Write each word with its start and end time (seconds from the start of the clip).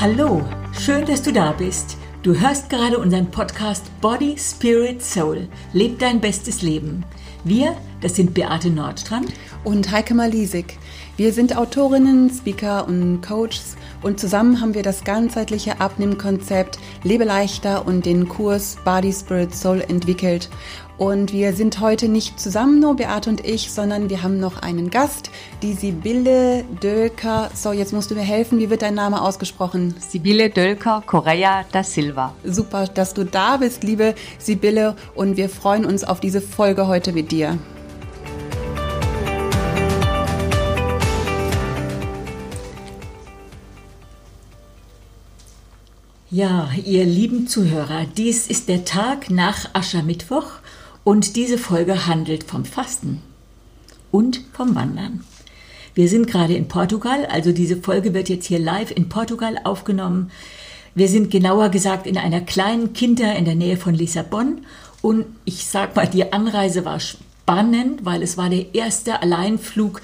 Hallo, 0.00 0.44
schön, 0.78 1.04
dass 1.06 1.22
du 1.22 1.32
da 1.32 1.50
bist. 1.50 1.96
Du 2.22 2.32
hörst 2.32 2.70
gerade 2.70 3.00
unseren 3.00 3.32
Podcast 3.32 3.90
Body, 4.00 4.36
Spirit, 4.38 5.02
Soul. 5.02 5.48
Leb 5.72 5.98
dein 5.98 6.20
bestes 6.20 6.62
Leben. 6.62 7.04
Wir, 7.42 7.74
das 8.00 8.14
sind 8.14 8.32
Beate 8.32 8.70
Nordstrand 8.70 9.32
und 9.64 9.90
Heike 9.90 10.14
Malisik. 10.14 10.78
Wir 11.16 11.32
sind 11.32 11.56
Autorinnen, 11.56 12.30
Speaker 12.30 12.86
und 12.86 13.22
Coaches 13.22 13.76
und 14.00 14.20
zusammen 14.20 14.60
haben 14.60 14.74
wir 14.74 14.84
das 14.84 15.02
ganzheitliche 15.02 15.80
Abnehmkonzept 15.80 16.78
Lebe 17.02 17.24
leichter 17.24 17.84
und 17.84 18.06
den 18.06 18.28
Kurs 18.28 18.76
Body, 18.84 19.12
Spirit, 19.12 19.52
Soul 19.52 19.80
entwickelt. 19.80 20.48
Und 20.98 21.32
wir 21.32 21.52
sind 21.52 21.78
heute 21.78 22.08
nicht 22.08 22.40
zusammen, 22.40 22.80
nur 22.80 22.96
Beate 22.96 23.30
und 23.30 23.46
ich, 23.46 23.70
sondern 23.70 24.10
wir 24.10 24.24
haben 24.24 24.40
noch 24.40 24.62
einen 24.62 24.90
Gast, 24.90 25.30
die 25.62 25.74
Sibylle 25.74 26.64
Dölker. 26.82 27.52
So, 27.54 27.70
jetzt 27.70 27.92
musst 27.92 28.10
du 28.10 28.16
mir 28.16 28.22
helfen. 28.22 28.58
Wie 28.58 28.68
wird 28.68 28.82
dein 28.82 28.94
Name 28.94 29.22
ausgesprochen? 29.22 29.94
Sibylle 30.00 30.50
Dölker 30.50 31.04
Correa 31.06 31.64
da 31.70 31.84
Silva. 31.84 32.34
Super, 32.42 32.88
dass 32.88 33.14
du 33.14 33.24
da 33.24 33.58
bist, 33.58 33.84
liebe 33.84 34.16
Sibylle. 34.40 34.96
Und 35.14 35.36
wir 35.36 35.48
freuen 35.48 35.84
uns 35.84 36.02
auf 36.02 36.18
diese 36.18 36.40
Folge 36.40 36.88
heute 36.88 37.12
mit 37.12 37.30
dir. 37.30 37.56
Ja, 46.28 46.70
ihr 46.84 47.04
lieben 47.04 47.46
Zuhörer, 47.46 48.04
dies 48.16 48.48
ist 48.48 48.68
der 48.68 48.84
Tag 48.84 49.30
nach 49.30 49.74
Aschermittwoch 49.74 50.58
und 51.08 51.36
diese 51.36 51.56
Folge 51.56 52.06
handelt 52.06 52.44
vom 52.44 52.66
Fasten 52.66 53.22
und 54.10 54.42
vom 54.52 54.74
Wandern. 54.74 55.24
Wir 55.94 56.06
sind 56.06 56.26
gerade 56.26 56.54
in 56.54 56.68
Portugal, 56.68 57.24
also 57.24 57.50
diese 57.50 57.78
Folge 57.78 58.12
wird 58.12 58.28
jetzt 58.28 58.44
hier 58.44 58.58
live 58.58 58.90
in 58.90 59.08
Portugal 59.08 59.58
aufgenommen. 59.64 60.30
Wir 60.94 61.08
sind 61.08 61.30
genauer 61.30 61.70
gesagt 61.70 62.06
in 62.06 62.18
einer 62.18 62.42
kleinen 62.42 62.92
Kinder 62.92 63.34
in 63.36 63.46
der 63.46 63.54
Nähe 63.54 63.78
von 63.78 63.94
Lissabon 63.94 64.66
und 65.00 65.24
ich 65.46 65.64
sag 65.64 65.96
mal, 65.96 66.06
die 66.06 66.30
Anreise 66.30 66.84
war 66.84 67.00
spannend, 67.00 68.04
weil 68.04 68.22
es 68.22 68.36
war 68.36 68.50
der 68.50 68.74
erste 68.74 69.22
Alleinflug 69.22 70.02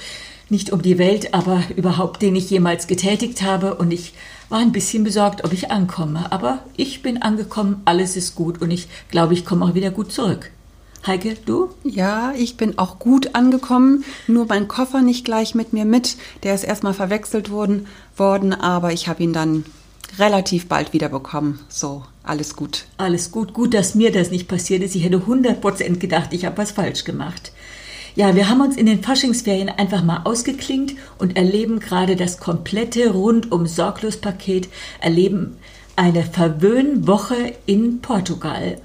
nicht 0.49 0.73
um 0.73 0.81
die 0.81 0.97
Welt, 0.97 1.35
aber 1.35 1.63
überhaupt, 1.77 2.23
den 2.23 2.35
ich 2.35 2.49
jemals 2.49 2.87
getätigt 2.87 3.43
habe 3.43 3.75
und 3.75 3.93
ich 3.93 4.15
war 4.49 4.61
ein 4.61 4.73
bisschen 4.73 5.05
besorgt, 5.05 5.45
ob 5.45 5.53
ich 5.53 5.71
ankomme. 5.71 6.33
Aber 6.33 6.61
ich 6.79 7.03
bin 7.03 7.21
angekommen, 7.21 7.83
alles 7.85 8.17
ist 8.17 8.35
gut 8.35 8.63
und 8.63 8.71
ich 8.71 8.89
glaube, 9.11 9.35
ich 9.35 9.45
komme 9.45 9.67
auch 9.67 9.75
wieder 9.75 9.91
gut 9.91 10.11
zurück. 10.11 10.51
Heike, 11.07 11.37
du? 11.45 11.69
Ja, 11.83 12.33
ich 12.35 12.57
bin 12.57 12.79
auch 12.79 12.99
gut 12.99 13.35
angekommen, 13.35 14.05
nur 14.27 14.47
mein 14.47 14.69
Koffer 14.69 15.03
nicht 15.03 15.27
gleich 15.27 15.55
mit 15.55 15.75
mir 15.75 15.85
mit. 15.85 16.17
Der 16.43 16.55
ist 16.55 16.65
erstmal 16.65 16.95
verwechselt 16.95 17.51
worden, 17.51 17.87
worden 18.17 18.55
aber 18.55 18.93
ich 18.93 19.07
habe 19.07 19.23
ihn 19.23 19.35
dann 19.35 19.67
relativ 20.19 20.67
bald 20.67 20.95
wieder 20.95 21.11
bekommen. 21.11 21.61
So, 21.69 22.05
alles 22.23 22.57
gut. 22.57 22.87
Alles 22.97 23.31
gut. 23.31 23.53
Gut, 23.53 23.75
dass 23.75 23.95
mir 23.95 24.13
das 24.13 24.31
nicht 24.31 24.49
passiert 24.49 24.83
ist. 24.83 24.95
Ich 24.95 25.05
hätte 25.05 25.19
100% 25.19 25.99
gedacht, 25.99 26.33
ich 26.33 26.47
habe 26.47 26.57
was 26.57 26.71
falsch 26.71 27.05
gemacht. 27.05 27.53
Ja, 28.17 28.35
wir 28.35 28.49
haben 28.49 28.63
uns 28.63 28.77
in 28.77 28.87
den 28.87 29.03
Faschingsferien 29.03 29.69
einfach 29.69 30.03
mal 30.03 30.23
ausgeklingt 30.25 30.95
und 31.19 31.37
erleben 31.37 31.81
gerade 31.81 32.17
das 32.17 32.39
komplette 32.39 33.11
rundum 33.11 33.67
sorglos 33.67 34.17
Paket, 34.17 34.69
erleben 35.01 35.59
eine 35.97 36.23
Verwöhnwoche 36.23 37.53
in 37.67 38.01
Portugal. 38.01 38.79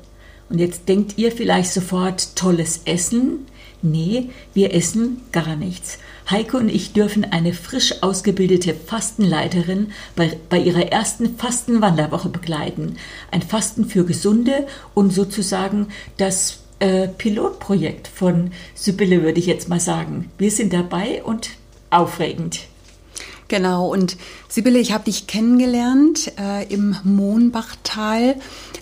Und 0.50 0.60
jetzt 0.60 0.90
denkt 0.90 1.18
ihr 1.18 1.32
vielleicht 1.32 1.72
sofort 1.72 2.36
tolles 2.36 2.82
Essen. 2.86 3.46
Nee, 3.82 4.30
wir 4.54 4.74
essen 4.74 5.22
gar 5.32 5.56
nichts. 5.56 6.00
Heike 6.30 6.58
und 6.58 6.70
ich 6.70 6.94
dürfen 6.94 7.24
eine 7.24 7.54
frisch 7.54 8.04
ausgebildete 8.04 8.74
Fastenleiterin 8.74 9.92
bei, 10.16 10.38
bei 10.50 10.60
ihrer 10.60 10.92
ersten 10.92 11.38
Fastenwanderwoche 11.38 12.30
begleiten. 12.30 12.98
Ein 13.32 13.42
Fasten 13.42 13.86
für 13.86 14.06
Gesunde 14.06 14.68
und 14.94 15.12
sozusagen 15.12 15.88
das 16.18 16.60
äh, 16.80 17.08
Pilotprojekt 17.08 18.08
von 18.08 18.52
Sibylle, 18.76 19.24
würde 19.24 19.40
ich 19.40 19.48
jetzt 19.48 19.70
mal 19.70 19.80
sagen. 19.80 20.30
Wir 20.38 20.52
sind 20.52 20.74
dabei 20.74 21.24
und 21.24 21.52
aufregend. 21.90 22.62
Genau, 23.50 23.92
und 23.92 24.16
Sibylle, 24.48 24.78
ich 24.78 24.94
habe 24.94 25.06
dich 25.06 25.26
kennengelernt 25.26 26.32
äh, 26.40 26.72
im 26.72 26.96
Mohnbachtal. 27.04 28.36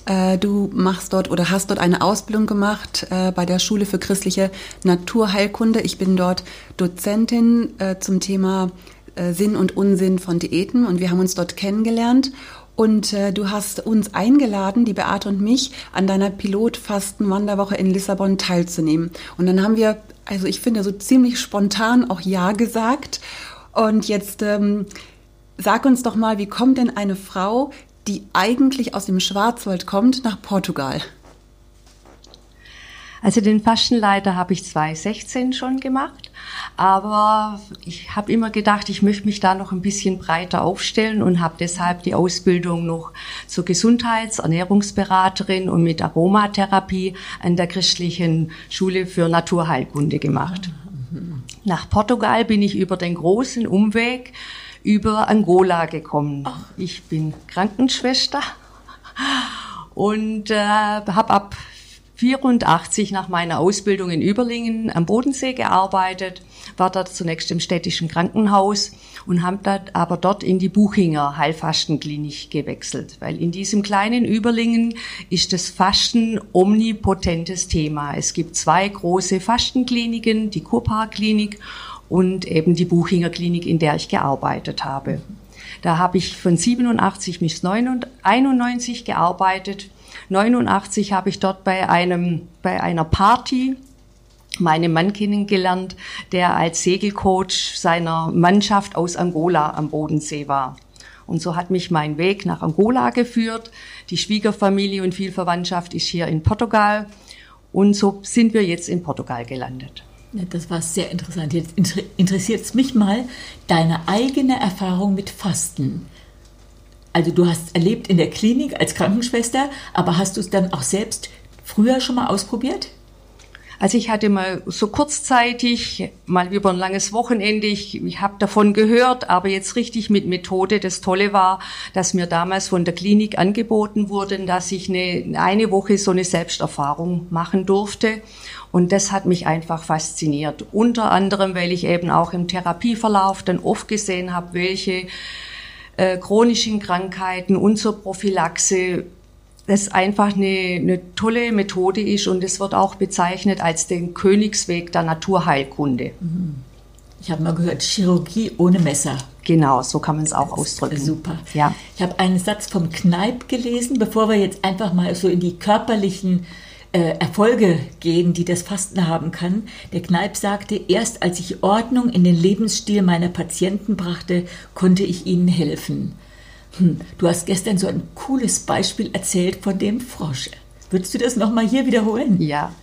Äh, 0.06 0.38
du 0.38 0.70
machst 0.74 1.14
dort 1.14 1.32
oder 1.32 1.50
hast 1.50 1.70
dort 1.70 1.80
eine 1.80 2.02
Ausbildung 2.02 2.48
gemacht 2.48 3.08
äh, 3.10 3.32
bei 3.32 3.46
der 3.46 3.60
Schule 3.60 3.86
für 3.86 3.98
christliche 3.98 4.52
Naturheilkunde. 4.84 5.80
Ich 5.80 5.98
bin 5.98 6.18
dort 6.18 6.44
Dozentin 6.76 7.80
äh, 7.80 8.00
zum 8.00 8.20
Thema 8.20 8.70
äh, 9.16 9.32
Sinn 9.32 9.56
und 9.56 9.78
Unsinn 9.78 10.20
von 10.20 10.38
Diäten 10.38 10.86
und 10.86 11.00
wir 11.00 11.12
haben 11.12 11.22
uns 11.22 11.34
dort 11.34 11.56
kennengelernt. 11.56 12.34
Und 12.76 13.14
äh, 13.14 13.32
du 13.32 13.50
hast 13.50 13.80
uns 13.80 14.14
eingeladen, 14.14 14.84
die 14.84 14.94
Beate 14.94 15.30
und 15.30 15.40
mich, 15.40 15.72
an 15.94 16.08
deiner 16.08 16.30
Pilotfasten-Wanderwoche 16.30 17.76
in 17.76 17.90
Lissabon 17.90 18.38
teilzunehmen. 18.38 19.12
Und 19.38 19.46
dann 19.46 19.64
haben 19.64 19.78
wir, 19.78 19.98
also 20.26 20.46
ich 20.46 20.60
finde, 20.60 20.84
so 20.84 20.92
ziemlich 20.92 21.40
spontan 21.40 22.10
auch 22.10 22.20
Ja 22.20 22.52
gesagt. 22.52 23.22
Und 23.78 24.08
jetzt 24.08 24.42
ähm, 24.42 24.88
sag 25.60 25.86
uns 25.86 26.02
doch 26.02 26.16
mal, 26.16 26.40
wie 26.40 26.48
kommt 26.48 26.80
denn 26.80 26.98
eine 26.98 27.16
Frau, 27.16 27.70
die 28.08 28.24
eigentlich 28.34 28.96
aus 28.96 29.06
dem 29.06 29.20
Schwarzwald 29.20 29.86
kommt, 29.86 30.24
nach 30.24 30.42
Portugal? 30.42 31.00
Also 33.22 33.40
den 33.40 33.62
Fastenleiter 33.62 34.36
habe 34.36 34.54
ich 34.54 34.66
2016 34.66 35.54
schon 35.54 35.80
gemacht, 35.80 36.32
aber 36.76 37.60
ich 37.86 38.16
habe 38.16 38.32
immer 38.32 38.50
gedacht, 38.50 38.90
ich 38.90 39.04
möchte 39.04 39.26
mich 39.28 39.42
da 39.42 39.54
noch 39.54 39.72
ein 39.72 39.82
bisschen 39.82 40.18
breiter 40.18 40.64
aufstellen 40.64 41.22
und 41.22 41.40
habe 41.40 41.56
deshalb 41.60 42.02
die 42.02 42.16
Ausbildung 42.16 42.84
noch 42.84 43.14
zur 43.46 43.64
Gesundheits-, 43.64 44.40
Ernährungsberaterin 44.40 45.70
und 45.70 45.84
mit 45.84 46.02
Aromatherapie 46.02 47.14
an 47.44 47.56
der 47.56 47.68
christlichen 47.68 48.50
Schule 48.70 49.06
für 49.06 49.30
Naturheilkunde 49.30 50.18
gemacht. 50.18 50.72
Nach 51.68 51.90
Portugal 51.90 52.46
bin 52.46 52.62
ich 52.62 52.78
über 52.78 52.96
den 52.96 53.16
großen 53.16 53.68
Umweg 53.68 54.32
über 54.84 55.28
Angola 55.28 55.86
gekommen. 55.86 56.46
Ach. 56.48 56.62
Ich 56.78 57.04
bin 57.04 57.34
Krankenschwester 57.48 58.40
und 59.94 60.50
äh, 60.50 60.56
habe 60.56 61.30
ab 61.30 61.58
84 62.18 63.12
nach 63.12 63.28
meiner 63.28 63.60
Ausbildung 63.60 64.10
in 64.10 64.24
Überlingen 64.24 64.92
am 64.94 65.06
Bodensee 65.06 65.54
gearbeitet, 65.54 66.42
war 66.76 66.90
dort 66.90 67.10
zunächst 67.10 67.52
im 67.52 67.60
städtischen 67.60 68.08
Krankenhaus 68.08 68.92
und 69.28 69.44
habe 69.44 69.60
dort, 69.62 69.96
aber 69.96 70.18
dort 70.18 70.42
in 70.42 70.58
die 70.58 70.68
Buchinger 70.68 71.38
Heilfastenklinik 71.38 72.50
gewechselt, 72.50 73.18
weil 73.20 73.40
in 73.40 73.52
diesem 73.52 73.84
kleinen 73.84 74.26
Überlingen 74.26 74.96
ist 75.30 75.54
das 75.54 75.70
Fasten 75.70 76.40
omnipotentes 76.54 77.68
Thema. 77.68 78.16
Es 78.16 78.34
gibt 78.34 78.56
zwei 78.56 78.90
große 78.90 79.40
Fastenkliniken, 79.40 80.50
die 80.50 80.62
Kurparkklinik 80.62 81.60
und 82.10 82.46
eben 82.46 82.74
die 82.74 82.86
Buchinger 82.86 83.30
Klinik, 83.30 83.68
in 83.68 83.78
der 83.78 83.96
ich 83.96 84.10
gearbeitet 84.10 84.84
habe. 84.84 85.22
Da 85.84 86.00
habe 86.00 86.18
ich 86.18 86.36
von 86.36 86.58
87 86.58 87.40
bis 87.40 87.64
91 87.64 89.06
gearbeitet 89.06 89.92
89 90.30 91.14
habe 91.14 91.30
ich 91.30 91.40
dort 91.40 91.64
bei 91.64 91.90
einem, 91.90 92.48
bei 92.62 92.82
einer 92.82 93.04
Party 93.04 93.76
meinen 94.60 94.92
Mann 94.92 95.14
kennengelernt, 95.14 95.96
der 96.32 96.56
als 96.56 96.84
Segelcoach 96.84 97.76
seiner 97.76 98.32
Mannschaft 98.32 98.96
aus 98.96 99.16
Angola 99.16 99.72
am 99.72 99.90
Bodensee 99.90 100.48
war. 100.48 100.78
Und 101.28 101.42
so 101.42 101.56
hat 101.56 101.70
mich 101.70 101.92
mein 101.92 102.18
Weg 102.18 102.46
nach 102.46 102.62
Angola 102.62 103.10
geführt. 103.10 103.72
Die 104.10 104.18
Schwiegerfamilie 104.18 105.04
und 105.04 105.14
viel 105.14 105.32
Verwandtschaft 105.32 105.94
ist 105.94 106.08
hier 106.08 106.28
in 106.28 106.42
Portugal. 106.42 107.08
Und 107.74 107.96
so 107.96 108.20
sind 108.24 108.54
wir 108.54 108.66
jetzt 108.66 108.88
in 108.88 109.04
Portugal 109.04 109.46
gelandet. 109.46 110.04
Das 110.50 110.70
war 110.70 110.82
sehr 110.82 111.12
interessant. 111.12 111.54
Jetzt 111.54 111.74
interessiert 112.18 112.62
es 112.62 112.74
mich 112.74 112.96
mal 112.96 113.26
deine 113.68 114.08
eigene 114.08 114.60
Erfahrung 114.60 115.16
mit 115.16 115.30
Fasten. 115.30 116.06
Also 117.18 117.32
du 117.32 117.48
hast 117.48 117.74
erlebt 117.74 118.10
in 118.10 118.18
der 118.18 118.30
Klinik 118.30 118.80
als 118.80 118.94
Krankenschwester, 118.94 119.72
aber 119.96 120.20
hast 120.20 120.38
du 120.38 120.40
es 120.40 120.52
dann 120.52 120.72
auch 120.72 120.84
selbst 120.84 121.32
früher 121.64 122.00
schon 122.00 122.14
mal 122.14 122.28
ausprobiert? 122.28 122.90
Also 123.80 123.98
ich 123.98 124.12
hatte 124.12 124.30
mal 124.30 124.62
so 124.68 124.90
kurzzeitig, 124.90 126.12
mal 126.28 126.54
über 126.54 126.70
ein 126.70 126.78
langes 126.78 127.14
Wochenende, 127.14 127.66
ich, 127.66 128.04
ich 128.04 128.22
habe 128.22 128.36
davon 128.38 128.74
gehört, 128.74 129.32
aber 129.32 129.50
jetzt 129.50 129.76
richtig 129.76 130.12
mit 130.12 130.28
Methode. 130.28 130.80
Das 130.80 131.02
Tolle 131.02 131.34
war, 131.34 131.60
dass 131.96 132.14
mir 132.14 132.28
damals 132.28 132.68
von 132.68 132.86
der 132.86 132.94
Klinik 132.94 133.40
angeboten 133.40 134.10
wurde, 134.10 134.38
dass 134.46 134.72
ich 134.72 134.88
eine, 134.88 135.40
eine 135.40 135.72
Woche 135.72 135.98
so 135.98 136.12
eine 136.12 136.24
Selbsterfahrung 136.24 137.26
machen 137.32 137.66
durfte. 137.66 138.22
Und 138.72 138.92
das 138.92 139.12
hat 139.12 139.26
mich 139.26 139.48
einfach 139.48 139.82
fasziniert. 139.82 140.66
Unter 140.72 141.10
anderem, 141.10 141.56
weil 141.56 141.72
ich 141.72 141.84
eben 141.86 142.12
auch 142.12 142.34
im 142.34 142.48
Therapieverlauf 142.48 143.42
dann 143.42 143.58
oft 143.58 143.88
gesehen 143.88 144.36
habe, 144.36 144.54
welche 144.54 145.08
äh, 145.98 146.18
chronischen 146.18 146.80
Krankheiten 146.80 147.56
und 147.56 147.78
zur 147.78 148.02
Prophylaxe 148.02 149.06
das 149.68 149.90
einfach 149.90 150.34
eine, 150.34 150.80
eine 150.80 151.16
tolle 151.16 151.52
Methode 151.52 152.02
ist 152.02 152.28
und 152.28 152.42
es 152.44 152.60
wird 152.60 152.74
auch 152.74 152.96
bezeichnet 152.96 153.62
als 153.62 153.88
den 153.88 154.14
Königsweg 154.14 154.94
der 154.94 155.04
Naturheilkunde. 155.04 156.12
Mhm. 156.20 156.56
Ich 157.20 157.32
habe 157.32 157.44
mal 157.44 157.54
gehört, 157.54 157.82
Chirurgie 157.82 158.52
ohne 158.58 158.80
Messer. 158.80 159.18
Genau, 159.44 159.82
so 159.82 160.00
kann 160.00 160.16
man 160.16 160.26
es 160.26 160.34
auch 160.34 160.52
ausdrücken. 160.52 160.98
Super. 160.98 161.40
Ja. 161.54 161.74
Ich 161.96 162.02
habe 162.02 162.18
einen 162.20 162.40
Satz 162.40 162.68
vom 162.68 162.90
Kneip 162.90 163.50
gelesen, 163.50 164.00
bevor 164.00 164.30
wir 164.30 164.36
jetzt 164.38 164.64
einfach 164.64 164.94
mal 164.94 165.14
so 165.16 165.28
in 165.28 165.40
die 165.40 165.58
körperlichen 165.58 166.46
Erfolge 166.98 167.80
gehen, 168.00 168.34
die 168.34 168.46
das 168.46 168.62
Fasten 168.62 169.08
haben 169.08 169.32
kann. 169.32 169.64
Der 169.94 170.02
Kneip 170.02 170.38
sagte, 170.38 170.80
erst 170.88 171.24
als 171.24 171.40
ich 171.40 171.64
Ordnung 171.64 172.10
in 172.10 172.24
den 172.24 172.36
Lebensstil 172.36 173.02
meiner 173.02 173.30
Patienten 173.30 173.96
brachte, 173.96 174.46
konnte 174.74 175.04
ich 175.04 175.26
ihnen 175.26 175.48
helfen. 175.48 176.16
Hm, 176.78 177.02
du 177.18 177.28
hast 177.28 177.46
gestern 177.46 177.78
so 177.78 177.88
ein 177.88 178.04
cooles 178.16 178.60
Beispiel 178.60 179.10
erzählt 179.14 179.58
von 179.62 179.78
dem 179.80 180.00
Frosch. 180.00 180.50
Würdest 180.90 181.14
du 181.14 181.18
das 181.18 181.36
nochmal 181.36 181.68
hier 181.68 181.86
wiederholen? 181.86 182.42
Ja. 182.42 182.74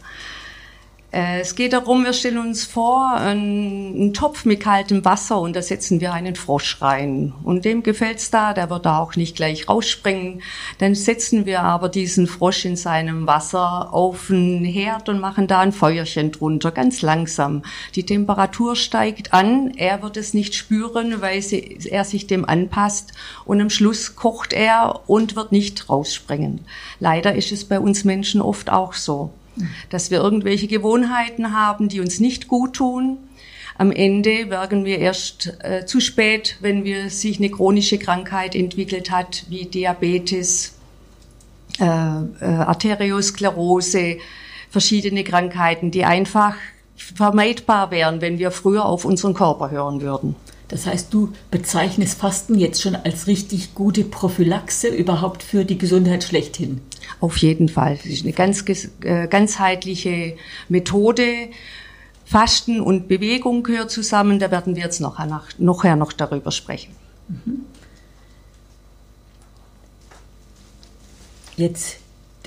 Äh, 1.15 1.41
es 1.41 1.55
geht 1.55 1.73
darum, 1.73 2.05
wir 2.05 2.13
stellen 2.13 2.39
uns 2.39 2.65
vor, 2.65 3.15
einen, 3.15 4.13
Topf 4.15 4.45
mit 4.45 4.59
kaltem 4.59 5.05
Wasser 5.05 5.41
und 5.41 5.55
da 5.55 5.63
setzen 5.63 6.01
wir 6.01 6.13
einen 6.13 6.35
Frosch 6.35 6.83
rein. 6.83 7.33
Und 7.45 7.65
dem 7.65 7.85
gefällt's 7.85 8.33
da, 8.33 8.53
der 8.53 8.69
wird 8.69 8.85
da 8.85 8.99
auch 8.99 9.15
nicht 9.15 9.37
gleich 9.37 9.69
rausspringen. 9.69 10.43
Dann 10.79 10.97
setzen 10.97 11.47
wir 11.47 11.63
aber 11.63 11.89
diesen 11.89 12.27
Frosch 12.27 12.65
in 12.65 12.75
seinem 12.75 13.29
Wasser 13.29 13.95
auf 13.95 14.27
den 14.27 14.65
Herd 14.65 15.09
und 15.09 15.21
machen 15.21 15.47
da 15.47 15.61
ein 15.61 15.71
Feuerchen 15.71 16.33
drunter, 16.33 16.73
ganz 16.73 17.01
langsam. 17.01 17.63
Die 17.95 18.05
Temperatur 18.05 18.75
steigt 18.75 19.33
an, 19.33 19.73
er 19.77 20.03
wird 20.03 20.17
es 20.17 20.35
nicht 20.35 20.57
spüren, 20.57 21.21
weil 21.21 21.45
er 21.91 22.05
sich 22.05 22.27
dem 22.27 22.45
anpasst 22.45 23.13
und 23.45 23.61
am 23.61 23.71
Schluss 23.71 24.17
kocht 24.17 24.53
er 24.53 25.03
und 25.07 25.37
wird 25.37 25.53
nicht 25.53 25.89
rausspringen. 25.89 26.65
Leider 26.99 27.37
ist 27.37 27.53
es 27.53 27.65
bei 27.65 27.79
uns 27.79 28.03
Menschen 28.05 28.41
oft 28.41 28.69
auch 28.71 28.95
so 28.95 29.31
dass 29.91 30.11
wir 30.11 30.19
irgendwelche 30.19 30.67
Gewohnheiten 30.67 31.55
haben, 31.55 31.89
die 31.89 32.01
uns 32.01 32.21
nicht 32.21 32.49
gut 32.49 32.75
tun. 32.75 33.19
Am 33.77 33.91
Ende 33.91 34.51
werden 34.51 34.85
wir 34.85 34.99
erst 34.99 35.59
äh, 35.61 35.85
zu 35.85 36.01
spät, 36.01 36.59
wenn 36.61 36.85
wir 36.85 37.11
sich 37.11 37.39
eine 37.39 37.51
chronische 37.51 37.99
Krankheit 37.99 38.55
entwickelt 38.55 39.11
hat, 39.11 39.47
wie 39.49 39.65
Diabetes, 39.65 40.77
äh, 41.81 41.85
äh, 41.85 42.45
Arteriosklerose, 42.45 44.19
verschiedene 44.71 45.25
Krankheiten, 45.25 45.91
die 45.91 46.05
einfach 46.05 46.55
vermeidbar 46.97 47.91
wären, 47.91 48.21
wenn 48.21 48.39
wir 48.39 48.51
früher 48.51 48.85
auf 48.85 49.05
unseren 49.05 49.35
Körper 49.35 49.71
hören 49.71 50.01
würden. 50.01 50.37
Das 50.69 50.87
heißt, 50.87 51.13
du 51.13 51.33
bezeichnest 51.51 52.19
Fasten 52.19 52.59
jetzt 52.59 52.81
schon 52.83 52.97
als 52.97 53.27
richtig 53.27 53.75
gute 53.75 54.05
Prophylaxe 54.05 54.89
überhaupt 54.89 55.43
für 55.43 55.65
die 55.65 55.79
Gesundheit 55.79 56.25
schlechthin. 56.25 56.81
Auf 57.21 57.37
jeden 57.39 57.69
Fall. 57.69 57.97
Das 57.97 58.07
ist 58.07 58.25
eine 58.25 58.33
ganz 58.33 58.65
äh, 59.03 59.29
ganzheitliche 59.29 60.37
Methode. 60.69 61.49
Fasten 62.25 62.81
und 62.81 63.09
Bewegung 63.09 63.63
gehört 63.63 63.91
zusammen. 63.91 64.39
Da 64.39 64.51
werden 64.51 64.77
wir 64.77 64.83
jetzt 64.83 65.01
noch, 65.01 65.19
nachher 65.59 65.97
noch 65.97 66.13
darüber 66.13 66.51
sprechen. 66.51 66.95
Mhm. 67.29 67.61
Jetzt 71.57 71.99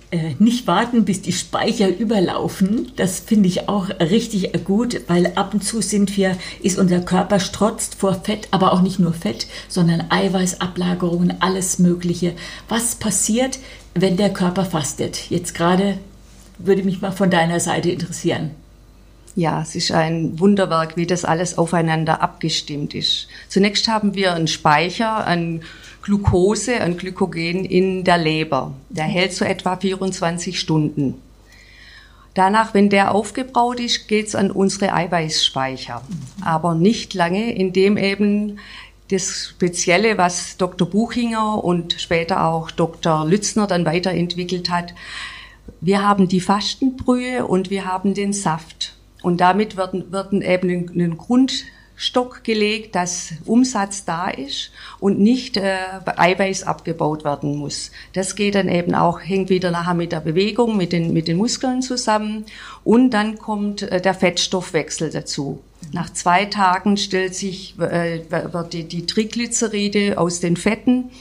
äh, 0.10 0.36
nicht 0.40 0.68
warten, 0.68 1.04
bis 1.04 1.22
die 1.22 1.34
Speicher 1.34 1.90
überlaufen. 1.90 2.92
Das 2.96 3.20
finde 3.20 3.50
ich 3.50 3.68
auch 3.68 3.90
richtig 4.00 4.52
gut, 4.64 5.02
weil 5.08 5.34
ab 5.36 5.54
und 5.54 5.64
zu 5.64 5.82
sind 5.82 6.16
wir, 6.16 6.38
ist 6.62 6.80
unser 6.80 7.02
Körper 7.02 7.40
strotzt 7.40 7.96
vor 7.96 8.14
Fett, 8.24 8.48
aber 8.52 8.72
auch 8.72 8.82
nicht 8.82 9.00
nur 9.00 9.14
Fett, 9.14 9.48
sondern 9.68 10.06
Eiweißablagerungen, 10.10 11.42
alles 11.42 11.80
Mögliche. 11.80 12.34
Was 12.70 12.96
passiert, 12.96 13.60
wenn 13.96 14.16
der 14.16 14.32
Körper 14.32 14.64
fastet? 14.64 15.30
Jetzt 15.30 15.54
gerade 15.54 15.98
würde 16.58 16.84
mich 16.84 17.02
mal 17.02 17.12
von 17.12 17.30
deiner 17.30 17.60
Seite 17.60 17.92
interessieren. 17.92 18.52
Ja, 19.38 19.62
es 19.62 19.76
ist 19.76 19.92
ein 19.92 20.40
Wunderwerk, 20.40 20.98
wie 20.98 21.06
das 21.06 21.24
alles 21.24 21.60
aufeinander 21.60 22.24
abgestimmt 22.24 22.96
ist. 22.96 23.28
Zunächst 23.50 23.88
haben 23.88 24.16
wir 24.16 24.34
einen 24.34 24.48
Speicher, 24.48 25.28
einen 25.28 25.62
Glucose, 26.02 26.82
ein 26.82 26.98
Glykogen 26.98 27.64
in 27.64 28.04
der 28.04 28.18
Leber. 28.18 28.74
Der 28.90 29.04
hält 29.04 29.34
so 29.34 29.46
etwa 29.46 29.78
24 29.78 30.60
Stunden. 30.60 31.22
Danach, 32.34 32.74
wenn 32.74 32.90
der 32.90 33.14
aufgebraut 33.14 33.80
ist, 33.80 34.08
geht's 34.08 34.34
an 34.34 34.50
unsere 34.50 34.92
Eiweißspeicher. 34.92 36.02
Aber 36.44 36.74
nicht 36.74 37.14
lange, 37.14 37.54
indem 37.54 37.96
eben 37.96 38.58
das 39.12 39.50
Spezielle, 39.50 40.18
was 40.18 40.58
Dr. 40.58 40.90
Buchinger 40.90 41.64
und 41.64 41.94
später 42.02 42.44
auch 42.44 42.72
Dr. 42.72 43.24
Lützner 43.24 43.68
dann 43.68 43.86
weiterentwickelt 43.86 44.72
hat, 44.72 44.96
wir 45.80 46.02
haben 46.02 46.28
die 46.28 46.42
Fastenbrühe 46.42 47.46
und 47.46 47.70
wir 47.70 47.86
haben 47.86 48.16
den 48.16 48.34
Saft. 48.34 48.97
Und 49.28 49.42
damit 49.42 49.76
werden, 49.76 50.10
werden 50.14 50.42
eben 50.42 50.90
ein 50.96 51.18
Grund 51.18 51.66
Stock 51.98 52.46
gelegt, 52.46 52.96
dass 52.96 53.34
Umsatz 53.44 54.06
da 54.06 54.30
ist 54.30 54.72
und 55.02 55.20
nicht 55.20 55.58
äh, 55.58 55.80
Eiweiß 56.06 56.64
abgebaut 56.64 57.26
werden 57.26 57.58
muss. 57.58 57.92
Das 58.14 58.36
geht 58.36 58.56
dann 58.56 58.70
eben 58.70 58.96
auch, 58.96 59.20
hängt 59.20 59.50
wieder 59.50 59.70
nachher 59.70 59.96
mit 59.96 60.14
der 60.14 60.22
Bewegung, 60.22 60.78
mit 60.78 60.94
den, 60.94 61.12
mit 61.12 61.28
den 61.28 61.36
Muskeln 61.36 61.82
zusammen. 61.82 62.46
Und 62.86 63.10
dann 63.10 63.38
kommt 63.38 63.82
äh, 63.82 64.00
der 64.00 64.14
Fettstoffwechsel 64.14 65.10
dazu. 65.10 65.60
Nach 65.92 66.10
zwei 66.14 66.46
Tagen 66.46 66.96
stellt 66.96 67.36
sich, 67.36 67.78
äh, 67.80 68.22
wird 68.30 68.72
die, 68.72 68.86
die 68.86 69.06
Triglyceride 69.08 70.18
aus 70.18 70.40
den 70.40 70.56
Fetten 70.56 71.12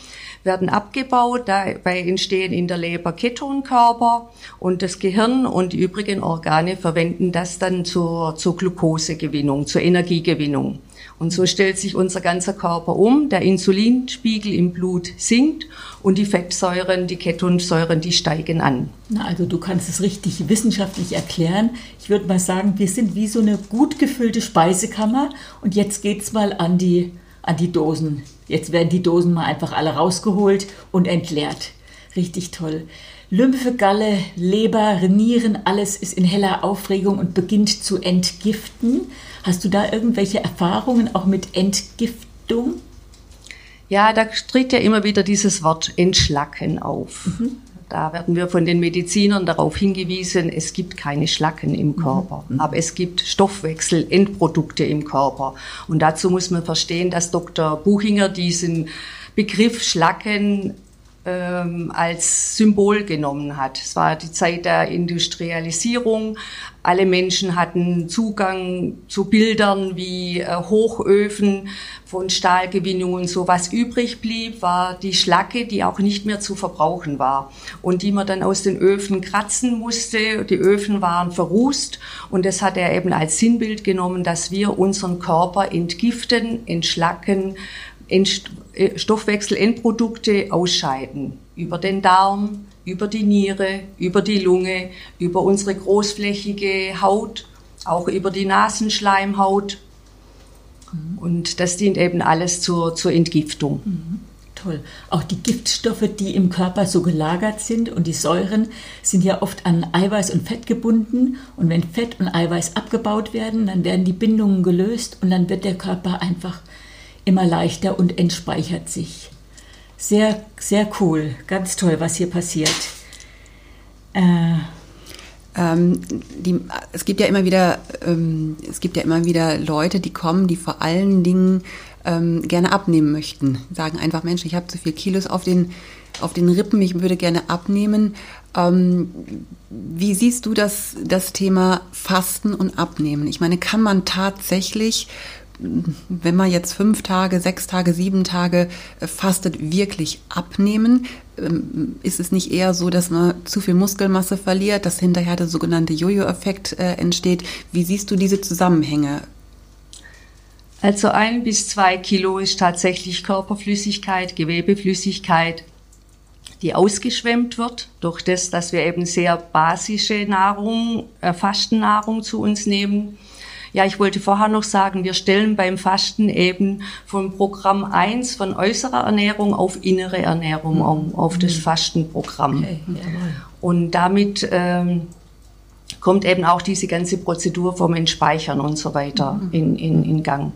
werden 0.47 0.69
abgebaut, 0.69 1.43
dabei 1.47 2.01
entstehen 2.01 2.53
in 2.53 2.69
der 2.69 2.79
Leber 2.79 3.13
Ketonkörper 3.13 4.31
und 4.59 4.81
das 4.81 4.99
Gehirn 4.99 5.45
und 5.45 5.73
die 5.75 5.81
übrigen 5.81 6.23
Organe 6.23 6.77
verwenden 6.77 7.33
das 7.33 7.59
dann 7.59 7.85
zur, 7.85 8.37
zur 8.37 8.57
Glukosegewinnung, 8.57 9.67
zur 9.67 9.83
Energiegewinnung. 9.83 10.79
Und 11.19 11.33
so 11.33 11.47
stellt 11.47 11.79
sich 11.79 11.95
unser 11.95 12.21
ganzer 12.21 12.53
Körper 12.53 12.97
um, 12.97 13.29
der 13.29 13.41
Insulinspiegel 13.43 14.53
im 14.53 14.73
Blut 14.73 15.09
sinkt 15.17 15.67
und 16.03 16.19
die 16.19 16.27
Fettsäuren, 16.27 17.07
die 17.07 17.17
Ketonsäuren, 17.17 18.01
die 18.01 18.13
steigen 18.13 18.61
an. 18.61 18.91
Na, 19.09 19.25
also 19.25 19.47
du 19.47 19.59
kannst 19.59 19.89
es 19.89 20.03
richtig 20.03 20.49
wissenschaftlich 20.49 21.15
erklären. 21.15 21.71
Ich 21.99 22.11
würde 22.11 22.27
mal 22.27 22.39
sagen, 22.39 22.75
wir 22.77 22.89
sind 22.89 23.15
wie 23.15 23.29
so 23.29 23.41
eine 23.41 23.57
gut 23.57 23.99
gefüllte 23.99 24.43
Speisekammer 24.43 25.31
und 25.63 25.75
jetzt 25.75 26.03
geht's 26.03 26.33
mal 26.33 26.53
an 26.53 26.77
die, 26.77 27.13
an 27.43 27.57
die 27.57 27.73
Dosen 27.73 28.23
Jetzt 28.49 28.73
werden 28.73 28.89
die 28.89 29.03
Dosen 29.03 29.35
mal 29.35 29.45
einfach 29.45 29.73
alle 29.73 29.95
rausgeholt 29.95 30.67
und 30.93 31.07
entleert. 31.07 31.73
Richtig 32.15 32.51
toll. 32.51 32.89
Lymphe, 33.29 33.75
Galle, 33.75 34.19
Leber, 34.37 35.01
Nieren, 35.09 35.59
alles 35.65 35.97
ist 35.97 36.15
in 36.15 36.25
heller 36.25 36.63
Aufregung 36.63 37.19
und 37.19 37.35
beginnt 37.35 37.83
zu 37.83 38.01
entgiften. 38.01 39.11
Hast 39.43 39.65
du 39.65 39.69
da 39.69 39.93
irgendwelche 39.93 40.43
Erfahrungen 40.43 41.15
auch 41.15 41.27
mit 41.27 41.57
Entgiftung? 41.57 42.75
Ja, 43.89 44.13
da 44.13 44.25
tritt 44.25 44.73
ja 44.73 44.79
immer 44.79 45.03
wieder 45.03 45.25
dieses 45.25 45.63
Wort 45.63 45.93
Entschlacken 45.97 46.81
auf. 46.81 47.27
Mhm. 47.27 47.57
Da 47.89 48.13
werden 48.13 48.35
wir 48.35 48.49
von 48.49 48.65
den 48.65 48.81
Medizinern 48.81 49.47
darauf 49.47 49.77
hingewiesen, 49.77 50.49
es 50.49 50.73
gibt 50.73 50.97
keine 50.97 51.29
Schlacken 51.29 51.75
im 51.75 51.89
mhm. 51.89 51.97
Körper, 51.97 52.45
mhm. 52.49 52.61
aber 52.61 52.77
es 52.77 52.95
gibt 52.95 53.21
Stoffwechselendprodukte 53.21 54.85
im 54.85 55.05
Körper. 55.05 55.55
Und 55.87 56.01
dazu 56.01 56.31
muss 56.31 56.51
man 56.51 56.65
verstehen, 56.65 57.11
dass 57.11 57.31
Dr. 57.31 57.77
Buchinger 57.77 58.29
diesen 58.29 58.89
Begriff 59.37 59.83
Schlacken 59.85 60.75
ähm, 61.27 61.93
als 61.95 62.57
Symbol 62.57 63.05
genommen 63.05 63.57
hat. 63.57 63.81
Es 63.81 63.95
war 63.97 64.17
die 64.17 64.33
Zeit 64.33 64.65
der 64.65 64.89
Industrialisierung. 64.89 66.39
Alle 66.87 67.05
Menschen 67.05 67.57
hatten 67.57 68.09
Zugang 68.09 68.99
zu 69.09 69.25
Bildern 69.25 69.97
wie 69.97 70.39
äh, 70.39 70.55
Hochöfen 70.55 71.67
von 72.05 72.31
Stahlgewinnung 72.31 73.15
und 73.15 73.29
so. 73.29 73.49
Was 73.49 73.73
übrig 73.73 74.21
blieb, 74.21 74.63
war 74.63 74.97
die 74.97 75.13
Schlacke, 75.13 75.67
die 75.67 75.83
auch 75.83 75.99
nicht 75.99 76.27
mehr 76.27 76.39
zu 76.39 76.55
verbrauchen 76.55 77.19
war 77.19 77.51
und 77.83 78.03
die 78.03 78.13
man 78.13 78.29
dann 78.29 78.45
aus 78.45 78.63
den 78.63 78.77
Öfen 78.77 79.21
kratzen 79.21 79.81
musste. 79.81 80.45
Die 80.45 80.55
Öfen 80.55 81.03
waren 81.03 81.33
verrußt 81.33 81.99
und 82.31 82.47
das 82.47 82.63
hat 82.63 82.77
er 82.77 82.95
eben 82.95 83.13
als 83.13 83.41
Sinnbild 83.41 83.83
genommen, 83.83 84.23
dass 84.23 84.53
wir 84.53 84.79
unseren 84.79 85.19
Körper 85.19 85.73
entgiften, 85.73 86.69
entschlacken, 86.69 87.57
äh, 88.09 88.97
Stoffwechselendprodukte 88.97 90.53
ausscheiden. 90.53 91.39
Über 91.57 91.79
den 91.79 92.03
Darm, 92.03 92.67
über 92.85 93.09
die 93.09 93.25
Niere, 93.25 93.81
über 93.99 94.23
die 94.23 94.39
Lunge, 94.39 94.91
über 95.19 95.43
unsere 95.43 95.75
großflächige 95.75 97.01
Haut, 97.01 97.47
auch 97.85 98.09
über 98.09 98.31
die 98.31 98.45
Nasenschleimhaut. 98.45 99.79
Und 101.17 101.61
das 101.61 101.77
dient 101.77 101.99
eben 101.99 102.23
alles 102.23 102.61
zur, 102.61 102.95
zur 102.95 103.13
Entgiftung. 103.13 103.81
Mhm. 103.85 104.21
Toll. 104.55 104.81
Auch 105.11 105.23
die 105.23 105.37
Giftstoffe, 105.37 106.09
die 106.19 106.35
im 106.35 106.49
Körper 106.49 106.87
so 106.87 107.03
gelagert 107.03 107.61
sind 107.61 107.91
und 107.91 108.07
die 108.07 108.15
Säuren 108.15 108.69
sind 109.03 109.23
ja 109.23 109.43
oft 109.43 109.67
an 109.67 109.87
Eiweiß 109.93 110.31
und 110.31 110.49
Fett 110.49 110.67
gebunden. 110.67 111.37
Und 111.57 111.69
wenn 111.69 111.83
Fett 111.83 112.19
und 112.19 112.29
Eiweiß 112.29 112.75
abgebaut 112.75 113.35
werden, 113.35 113.67
dann 113.67 113.85
werden 113.85 114.05
die 114.07 114.15
Bindungen 114.15 114.63
gelöst 114.63 115.19
und 115.21 115.31
dann 115.31 115.51
wird 115.51 115.65
der 115.65 115.77
Körper 115.77 116.23
einfach 116.23 116.61
immer 117.27 117.45
leichter 117.45 117.99
und 117.99 118.19
entspeichert 118.19 118.89
sich. 118.89 119.31
Sehr, 119.99 120.45
sehr 120.59 120.89
cool, 121.01 121.35
ganz 121.47 121.77
toll, 121.77 121.97
was 122.01 122.17
hier 122.17 122.31
passiert. 122.31 122.75
Äh, 124.13 124.59
Ähm, 125.59 126.01
die, 126.39 126.61
es 126.93 127.07
gibt 127.07 127.19
ja 127.19 127.27
immer 127.27 127.45
wieder, 127.47 127.79
ähm, 128.07 128.57
es 128.69 128.81
gibt 128.81 128.97
ja 128.97 129.03
immer 129.03 129.25
wieder 129.25 129.57
Leute, 129.59 130.01
die 130.01 130.13
kommen, 130.13 130.49
die 130.49 130.57
vor 130.57 130.83
allen 130.83 131.23
Dingen 131.23 131.63
ähm, 132.05 132.43
gerne 132.43 132.73
abnehmen 132.73 133.11
möchten. 133.11 133.59
Sagen 133.75 133.99
einfach, 133.99 134.23
Mensch, 134.23 134.45
ich 134.45 134.55
habe 134.55 134.67
zu 134.67 134.77
viel 134.79 134.93
Kilos 134.93 135.27
auf 135.27 135.45
den 135.45 135.73
auf 136.21 136.33
den 136.33 136.49
Rippen, 136.49 136.81
ich 136.81 137.01
würde 137.01 137.17
gerne 137.17 137.49
abnehmen. 137.51 138.15
Ähm, 138.57 139.11
wie 139.71 140.15
siehst 140.15 140.47
du 140.47 140.55
das, 140.55 140.97
das 141.05 141.33
Thema 141.33 141.83
Fasten 141.93 142.55
und 142.55 142.79
Abnehmen? 142.79 143.27
Ich 143.27 143.41
meine, 143.41 143.59
kann 143.59 143.83
man 143.83 144.05
tatsächlich 144.07 145.09
wenn 145.59 146.37
man 146.37 146.51
jetzt 146.51 146.73
fünf 146.73 147.03
Tage, 147.03 147.41
sechs 147.41 147.67
Tage, 147.67 147.95
sieben 147.95 148.25
Tage 148.25 148.69
äh, 149.01 149.07
fastet, 149.07 149.73
wirklich 149.73 150.21
abnehmen? 150.29 151.07
Ähm, 151.39 151.97
ist 152.03 152.21
es 152.21 152.33
nicht 152.33 152.53
eher 152.53 152.75
so, 152.75 152.91
dass 152.91 153.11
man 153.11 153.47
zu 153.47 153.61
viel 153.61 153.75
Muskelmasse 153.75 154.37
verliert, 154.37 154.87
dass 154.87 155.01
hinterher 155.01 155.37
der 155.37 155.47
sogenannte 155.47 155.93
Jojo-Effekt 155.93 156.79
äh, 156.79 156.95
entsteht? 156.95 157.45
Wie 157.73 157.85
siehst 157.85 158.11
du 158.11 158.17
diese 158.17 158.41
Zusammenhänge? 158.41 159.23
Also 160.83 161.09
ein 161.09 161.43
bis 161.43 161.69
zwei 161.69 161.97
Kilo 161.97 162.39
ist 162.39 162.59
tatsächlich 162.59 163.25
Körperflüssigkeit, 163.25 164.37
Gewebeflüssigkeit, 164.37 165.65
die 166.63 166.75
ausgeschwemmt 166.75 167.59
wird 167.59 167.89
durch 168.01 168.23
das, 168.23 168.51
dass 168.51 168.73
wir 168.73 168.85
eben 168.85 169.07
sehr 169.07 169.37
basische 169.37 170.27
Nahrung, 170.29 171.09
äh, 171.23 171.33
Fastennahrung 171.33 172.23
zu 172.23 172.41
uns 172.41 172.67
nehmen. 172.67 173.19
Ja, 173.77 173.85
ich 173.85 174.01
wollte 174.01 174.21
vorher 174.21 174.49
noch 174.49 174.63
sagen, 174.63 175.05
wir 175.05 175.13
stellen 175.13 175.55
beim 175.55 175.77
Fasten 175.77 176.31
eben 176.31 176.81
vom 177.05 177.37
Programm 177.37 177.85
1 177.85 178.35
von 178.35 178.55
äußerer 178.57 179.05
Ernährung 179.05 179.53
auf 179.53 179.85
innere 179.85 180.17
Ernährung 180.17 180.81
um, 180.81 181.15
auf 181.15 181.37
das 181.37 181.57
mhm. 181.57 181.61
Fastenprogramm. 181.61 182.57
Okay, 182.61 182.81
und 183.61 183.91
damit 183.91 184.49
ähm, 184.51 185.09
kommt 186.01 186.25
eben 186.25 186.47
auch 186.47 186.63
diese 186.63 186.87
ganze 186.87 187.19
Prozedur 187.19 187.77
vom 187.77 187.93
Entspeichern 187.93 188.61
und 188.61 188.79
so 188.79 188.95
weiter 188.95 189.35
mhm. 189.35 189.49
in, 189.53 189.77
in, 189.77 190.05
in 190.05 190.23
Gang. 190.23 190.53